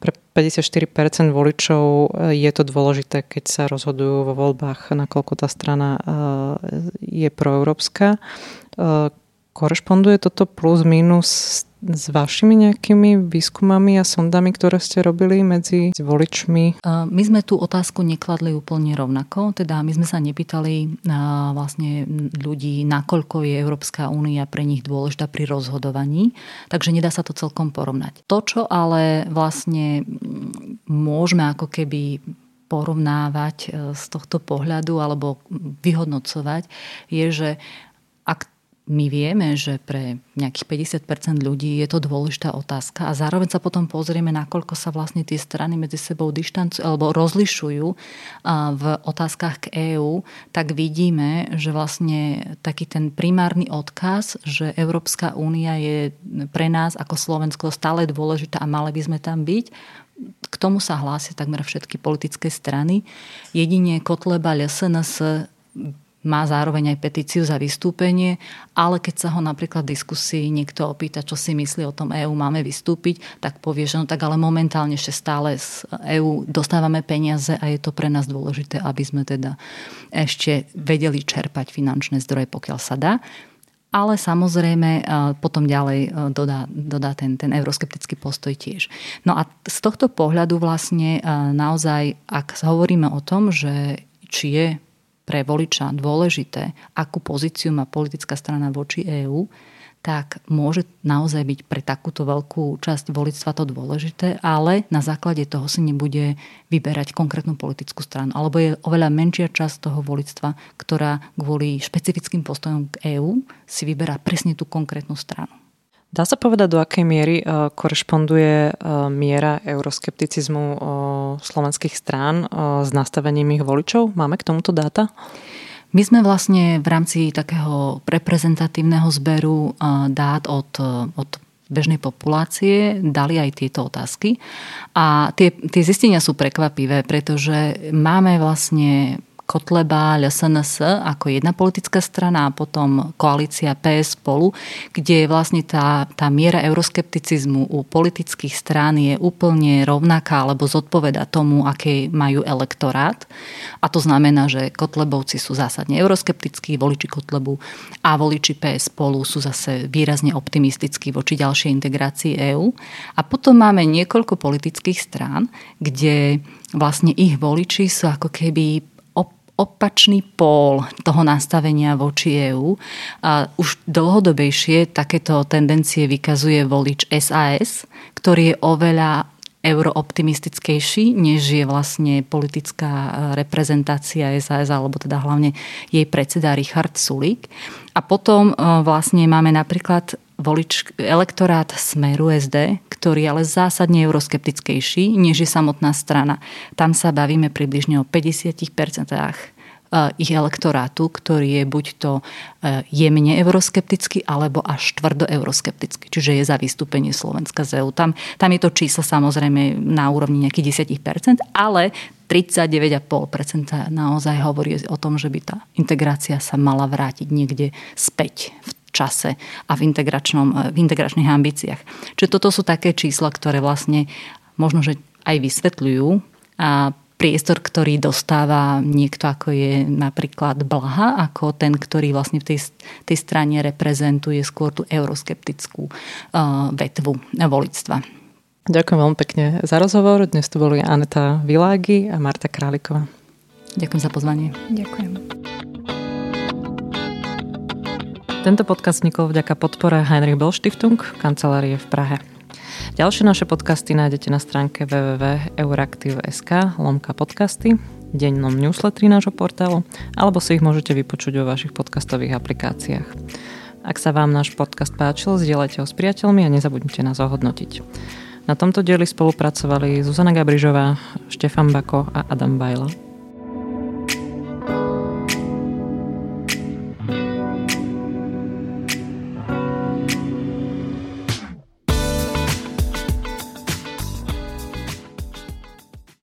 pre 0.01 0.11
54% 0.33 1.29
voličov 1.29 2.17
je 2.33 2.49
to 2.49 2.63
dôležité, 2.65 3.21
keď 3.21 3.43
sa 3.45 3.63
rozhodujú 3.69 4.25
vo 4.25 4.33
voľbách, 4.33 4.97
nakoľko 4.97 5.33
tá 5.37 5.45
strana 5.45 6.01
je 6.97 7.29
proeurópska 7.29 8.17
Korešponduje 9.55 10.19
toto 10.19 10.43
plus 10.43 10.83
minus 10.83 11.63
s 11.79 12.05
vašimi 12.11 12.59
nejakými 12.67 13.29
výskumami 13.31 13.95
a 13.95 14.03
sondami, 14.03 14.51
ktoré 14.51 14.83
ste 14.83 14.99
robili 14.99 15.47
medzi 15.47 15.95
voličmi? 15.95 16.83
My 16.83 17.21
sme 17.23 17.39
tú 17.39 17.55
otázku 17.55 18.03
nekladli 18.03 18.51
úplne 18.51 18.97
rovnako, 18.99 19.55
teda 19.55 19.79
my 19.79 19.95
sme 19.95 20.03
sa 20.03 20.19
nepýtali 20.19 20.99
vlastne 21.55 22.03
ľudí, 22.35 22.83
nakoľko 22.83 23.47
je 23.47 23.55
Európska 23.63 24.11
únia 24.11 24.43
pre 24.43 24.67
nich 24.67 24.83
dôležitá 24.83 25.31
pri 25.31 25.47
rozhodovaní, 25.47 26.35
takže 26.67 26.91
nedá 26.91 27.07
sa 27.07 27.23
to 27.23 27.31
celkom 27.31 27.71
porovnať. 27.71 28.27
To, 28.27 28.43
čo 28.43 28.61
ale 28.67 29.23
vlastne 29.31 30.03
môžeme 30.89 31.47
ako 31.55 31.71
keby 31.71 32.19
porovnávať 32.65 33.57
e, 33.61 33.93
z 33.93 34.03
tohto 34.09 34.41
pohľadu 34.41 34.97
alebo 34.97 35.37
vyhodnocovať, 35.85 36.65
je, 37.13 37.25
že 37.29 37.49
my 38.85 39.09
vieme, 39.09 39.57
že 39.57 39.81
pre 39.81 40.21
nejakých 40.37 41.01
50% 41.01 41.41
ľudí 41.41 41.81
je 41.81 41.87
to 41.89 41.97
dôležitá 41.97 42.53
otázka 42.53 43.09
a 43.09 43.17
zároveň 43.17 43.49
sa 43.49 43.57
potom 43.57 43.89
pozrieme, 43.89 44.29
nakoľko 44.29 44.77
sa 44.77 44.93
vlastne 44.93 45.25
tie 45.25 45.41
strany 45.41 45.73
medzi 45.73 45.97
sebou 45.97 46.29
dištancujú 46.29 46.85
alebo 46.85 47.09
rozlišujú 47.09 47.87
v 48.77 48.83
otázkach 49.01 49.65
k 49.65 49.97
EÚ, 49.97 50.21
tak 50.53 50.77
vidíme, 50.77 51.49
že 51.57 51.73
vlastne 51.73 52.53
taký 52.61 52.85
ten 52.85 53.09
primárny 53.09 53.73
odkaz, 53.73 54.37
že 54.45 54.77
Európska 54.77 55.33
únia 55.33 55.81
je 55.81 56.13
pre 56.53 56.69
nás 56.69 56.93
ako 56.93 57.17
Slovensko 57.17 57.73
stále 57.73 58.05
dôležitá 58.05 58.61
a 58.61 58.69
mali 58.69 58.93
by 58.93 59.01
sme 59.01 59.17
tam 59.17 59.49
byť, 59.49 59.65
k 60.45 60.55
tomu 60.61 60.77
sa 60.77 60.95
hlásia 61.01 61.33
takmer 61.33 61.65
všetky 61.65 61.97
politické 61.97 62.53
strany. 62.53 63.01
Jedine 63.51 63.97
Kotleba, 63.99 64.53
SNS 64.55 65.49
má 66.25 66.43
zároveň 66.49 66.97
aj 66.97 67.01
petíciu 67.01 67.45
za 67.45 67.61
vystúpenie, 67.61 68.41
ale 68.73 68.97
keď 68.97 69.15
sa 69.15 69.29
ho 69.37 69.39
napríklad 69.39 69.85
v 69.85 69.93
diskusii 69.93 70.49
niekto 70.49 70.89
opýta, 70.89 71.21
čo 71.21 71.37
si 71.37 71.53
myslí 71.53 71.85
o 71.85 71.93
tom 71.93 72.09
EÚ, 72.11 72.33
máme 72.33 72.65
vystúpiť, 72.65 73.21
tak 73.39 73.61
povie, 73.61 73.85
že 73.85 74.01
no 74.01 74.09
tak 74.09 74.25
ale 74.25 74.35
momentálne 74.35 74.97
ešte 74.97 75.13
stále 75.13 75.55
z 75.55 75.85
EÚ 76.19 76.49
dostávame 76.49 77.05
peniaze 77.05 77.53
a 77.53 77.69
je 77.69 77.77
to 77.77 77.93
pre 77.93 78.09
nás 78.09 78.25
dôležité, 78.25 78.81
aby 78.81 79.03
sme 79.05 79.21
teda 79.21 79.55
ešte 80.09 80.65
vedeli 80.73 81.21
čerpať 81.21 81.69
finančné 81.69 82.17
zdroje, 82.19 82.49
pokiaľ 82.49 82.79
sa 82.81 82.97
dá 82.97 83.13
ale 83.95 84.19
samozrejme 84.19 84.91
e, 84.99 85.03
potom 85.39 85.63
ďalej 85.63 85.99
e, 86.03 86.09
dodá, 86.35 86.67
dodá 86.67 87.15
ten, 87.15 87.39
ten 87.39 87.55
euroskeptický 87.55 88.19
postoj 88.19 88.51
tiež. 88.51 88.91
No 89.23 89.39
a 89.39 89.47
z 89.63 89.77
tohto 89.79 90.11
pohľadu 90.11 90.59
vlastne 90.59 91.23
e, 91.23 91.31
naozaj, 91.55 92.19
ak 92.27 92.59
hovoríme 92.59 93.07
o 93.07 93.23
tom, 93.23 93.55
že 93.55 94.03
či 94.27 94.47
je 94.51 94.67
pre 95.25 95.41
voliča 95.41 95.91
dôležité, 95.91 96.77
akú 96.93 97.19
pozíciu 97.19 97.73
má 97.73 97.89
politická 97.89 98.37
strana 98.37 98.69
voči 98.69 99.03
EÚ, 99.03 99.49
tak 100.05 100.37
môže 100.45 100.85
naozaj 101.01 101.41
byť 101.41 101.59
pre 101.65 101.81
takúto 101.81 102.29
veľkú 102.29 102.77
časť 102.77 103.09
voličstva 103.09 103.57
to 103.57 103.65
dôležité, 103.65 104.37
ale 104.45 104.85
na 104.93 105.01
základe 105.01 105.41
toho 105.49 105.65
si 105.65 105.81
nebude 105.81 106.37
vyberať 106.69 107.17
konkrétnu 107.17 107.57
politickú 107.57 108.05
stranu. 108.05 108.29
Alebo 108.37 108.61
je 108.61 108.77
oveľa 108.85 109.09
menšia 109.09 109.49
časť 109.49 109.89
toho 109.89 110.05
voličstva, 110.05 110.53
ktorá 110.77 111.25
kvôli 111.33 111.81
špecifickým 111.81 112.45
postojom 112.45 112.93
k 112.93 113.17
EÚ 113.17 113.41
si 113.65 113.89
vyberá 113.89 114.21
presne 114.21 114.53
tú 114.53 114.69
konkrétnu 114.69 115.17
stranu. 115.17 115.64
Dá 116.15 116.23
sa 116.23 116.39
povedať, 116.39 116.71
do 116.71 116.79
akej 116.79 117.03
miery 117.03 117.43
uh, 117.43 117.67
korešponduje 117.75 118.71
uh, 118.71 119.11
miera 119.11 119.59
euroskepticizmu 119.67 120.63
uh, 120.63 120.79
slovenských 121.43 121.91
strán 121.91 122.47
s 122.87 122.95
nastavením 122.95 123.51
ich 123.59 123.63
voličov? 123.67 124.15
Máme 124.15 124.39
k 124.39 124.47
tomuto 124.47 124.71
dáta? 124.71 125.11
My 125.91 126.07
sme 126.07 126.23
vlastne 126.23 126.79
v 126.79 126.87
rámci 126.87 127.31
takého 127.31 128.03
reprezentatívneho 128.03 129.07
zberu 129.15 129.79
dát 130.11 130.43
od, 130.51 130.67
od 131.15 131.29
bežnej 131.71 132.03
populácie 132.03 132.99
dali 132.99 133.39
aj 133.39 133.63
tieto 133.63 133.87
otázky. 133.87 134.35
A 134.91 135.31
tie, 135.39 135.55
tie 135.55 135.81
zistenia 135.87 136.19
sú 136.19 136.35
prekvapivé, 136.35 137.07
pretože 137.07 137.79
máme 137.95 138.43
vlastne 138.43 139.23
Kotleba, 139.45 140.17
LSNS 140.17 140.81
ako 141.05 141.29
jedna 141.29 141.53
politická 141.53 142.01
strana 142.01 142.49
a 142.49 142.53
potom 142.53 143.13
koalícia 143.13 143.77
PS 143.77 144.17
spolu, 144.17 144.49
kde 144.89 145.29
vlastne 145.29 145.61
tá, 145.61 146.09
tá 146.17 146.33
miera 146.33 146.65
euroskepticizmu 146.65 147.69
u 147.69 147.85
politických 147.85 148.57
strán 148.57 148.97
je 148.97 149.13
úplne 149.21 149.85
rovnaká 149.85 150.49
alebo 150.49 150.65
zodpoveda 150.65 151.29
tomu, 151.29 151.69
aké 151.69 152.09
majú 152.09 152.41
elektorát. 152.41 153.29
A 153.79 153.85
to 153.85 154.01
znamená, 154.01 154.49
že 154.49 154.73
Kotlebovci 154.73 155.37
sú 155.37 155.53
zásadne 155.53 156.01
euroskeptickí, 156.01 156.81
voliči 156.81 157.05
Kotlebu 157.05 157.53
a 158.01 158.17
voliči 158.17 158.57
PS 158.57 158.89
spolu 158.89 159.21
sú 159.21 159.45
zase 159.45 159.85
výrazne 159.85 160.33
optimistickí 160.33 161.13
voči 161.13 161.37
ďalšej 161.37 161.69
integrácii 161.69 162.33
EÚ. 162.49 162.73
A 163.13 163.21
potom 163.21 163.61
máme 163.61 163.85
niekoľko 163.85 164.41
politických 164.41 164.97
strán, 164.97 165.53
kde 165.77 166.41
vlastne 166.73 167.13
ich 167.13 167.37
voliči 167.37 167.85
sú 167.85 168.09
ako 168.09 168.33
keby 168.33 168.94
opačný 169.55 170.19
pól 170.35 170.83
toho 171.07 171.23
nastavenia 171.23 171.95
voči 171.95 172.51
EÚ. 172.51 172.75
A 173.23 173.47
už 173.55 173.79
dlhodobejšie 173.87 174.91
takéto 174.91 175.43
tendencie 175.47 176.07
vykazuje 176.11 176.67
volič 176.67 177.07
SAS, 177.11 177.87
ktorý 178.19 178.53
je 178.53 178.55
oveľa 178.59 179.35
eurooptimistickejší, 179.65 181.17
než 181.17 181.41
je 181.41 181.65
vlastne 181.65 182.21
politická 182.21 183.33
reprezentácia 183.33 184.29
SAS, 184.37 184.69
alebo 184.69 185.01
teda 185.01 185.17
hlavne 185.17 185.57
jej 185.89 186.05
predseda 186.05 186.53
Richard 186.53 186.93
Sulík. 187.01 187.49
A 187.97 188.05
potom 188.05 188.53
e, 188.53 188.55
vlastne 188.85 189.25
máme 189.25 189.49
napríklad 189.49 190.19
volič, 190.45 190.93
elektorát 191.01 191.73
Smeru 191.73 192.29
SD, 192.29 192.77
ktorý 192.93 193.25
je 193.25 193.29
ale 193.33 193.43
zásadne 193.43 194.05
euroskeptickejší, 194.05 195.17
než 195.17 195.41
je 195.41 195.49
samotná 195.49 195.89
strana. 195.97 196.37
Tam 196.77 196.93
sa 196.93 197.09
bavíme 197.09 197.49
približne 197.49 197.97
o 197.97 198.05
50% 198.05 199.09
ich 200.17 200.31
elektorátu, 200.31 201.07
ktorý 201.07 201.61
je 201.61 201.63
buď 201.63 201.85
to 202.01 202.11
e, 202.19 202.21
jemne 202.91 203.37
euroskeptický, 203.39 204.27
alebo 204.27 204.59
až 204.59 204.97
tvrdo 204.97 205.23
euroskeptický. 205.29 206.11
Čiže 206.11 206.41
je 206.41 206.43
za 206.43 206.57
vystúpenie 206.59 207.15
Slovenska 207.15 207.63
z 207.63 207.79
EU. 207.79 207.95
Tam, 207.95 208.11
tam 208.35 208.51
je 208.51 208.59
to 208.59 208.75
číslo 208.75 209.05
samozrejme 209.05 209.77
na 209.79 210.11
úrovni 210.11 210.43
nejakých 210.43 210.89
10%, 210.89 211.39
ale 211.55 211.95
39,5% 212.27 213.93
naozaj 213.93 214.35
hovorí 214.41 214.81
o 214.89 214.97
tom, 214.97 215.15
že 215.21 215.29
by 215.29 215.39
tá 215.45 215.57
integrácia 215.77 216.41
sa 216.41 216.57
mala 216.57 216.89
vrátiť 216.89 217.29
niekde 217.29 217.69
späť 217.93 218.51
v 218.65 218.71
čase 218.95 219.35
a 219.67 219.71
v, 219.75 219.91
integračnom, 219.91 220.71
v 220.71 220.77
integračných 220.79 221.27
ambíciách. 221.27 221.81
Čiže 222.15 222.31
toto 222.31 222.47
sú 222.47 222.63
také 222.63 222.95
čísla, 222.95 223.27
ktoré 223.27 223.59
vlastne 223.59 224.07
možno, 224.55 224.79
že 224.79 224.95
aj 225.27 225.43
vysvetľujú 225.43 226.07
a 226.63 226.95
priestor, 227.15 227.63
ktorý 227.63 227.97
dostáva 227.99 228.83
niekto 228.83 229.31
ako 229.31 229.55
je 229.55 229.87
napríklad 229.87 230.67
Blaha, 230.67 231.15
ako 231.31 231.55
ten, 231.55 231.71
ktorý 231.71 232.11
vlastne 232.11 232.43
v 232.43 232.55
tej, 232.55 232.71
tej 233.07 233.17
strane 233.17 233.63
reprezentuje 233.63 234.43
skôr 234.43 234.75
tú 234.75 234.83
euroskeptickú 234.87 235.87
uh, 235.87 236.69
vetvu 236.75 237.15
volictva. 237.33 238.03
Ďakujem 238.65 238.99
veľmi 238.99 239.17
pekne 239.17 239.45
za 239.61 239.77
rozhovor. 239.77 240.25
Dnes 240.25 240.49
tu 240.49 240.57
boli 240.57 240.81
Aneta 240.81 241.39
Világi 241.45 242.09
a 242.09 242.17
Marta 242.17 242.49
Králiková. 242.49 243.07
Ďakujem 243.77 244.01
za 244.01 244.09
pozvanie. 244.11 244.49
Ďakujem. 244.73 245.24
Tento 248.45 248.61
podcast 248.61 249.01
vznikol 249.01 249.33
vďaka 249.33 249.57
podpore 249.57 250.05
Heinrich 250.05 250.37
Böll 250.37 250.53
Stiftung, 250.53 251.01
kancelárie 251.17 251.81
v 251.81 251.87
Prahe. 251.89 252.21
Ďalšie 252.93 253.25
naše 253.25 253.49
podcasty 253.49 253.97
nájdete 253.97 254.29
na 254.29 254.37
stránke 254.37 254.85
www.euraktiv.sk 254.85 256.77
lomka 256.77 257.17
podcasty, 257.17 257.81
dennom 258.13 258.53
newsletteri 258.53 259.09
nášho 259.09 259.33
portálu, 259.33 259.81
alebo 260.13 260.37
si 260.37 260.53
ich 260.53 260.61
môžete 260.61 260.93
vypočuť 260.93 261.41
vo 261.41 261.49
vašich 261.49 261.73
podcastových 261.73 262.37
aplikáciách. 262.37 263.09
Ak 263.81 263.97
sa 263.97 264.13
vám 264.13 264.29
náš 264.29 264.53
podcast 264.53 264.93
páčil, 264.93 265.41
zdieľajte 265.41 265.81
ho 265.81 265.89
s 265.89 265.97
priateľmi 265.97 266.45
a 266.45 266.53
nezabudnite 266.53 267.01
nás 267.01 267.17
ohodnotiť. 267.17 267.81
Na 268.45 268.53
tomto 268.53 268.85
dieli 268.85 269.09
spolupracovali 269.09 270.05
Zuzana 270.05 270.37
Gabrižová, 270.37 271.01
Štefan 271.33 271.73
Bako 271.73 272.13
a 272.13 272.29
Adam 272.29 272.61
Bajla. 272.61 273.04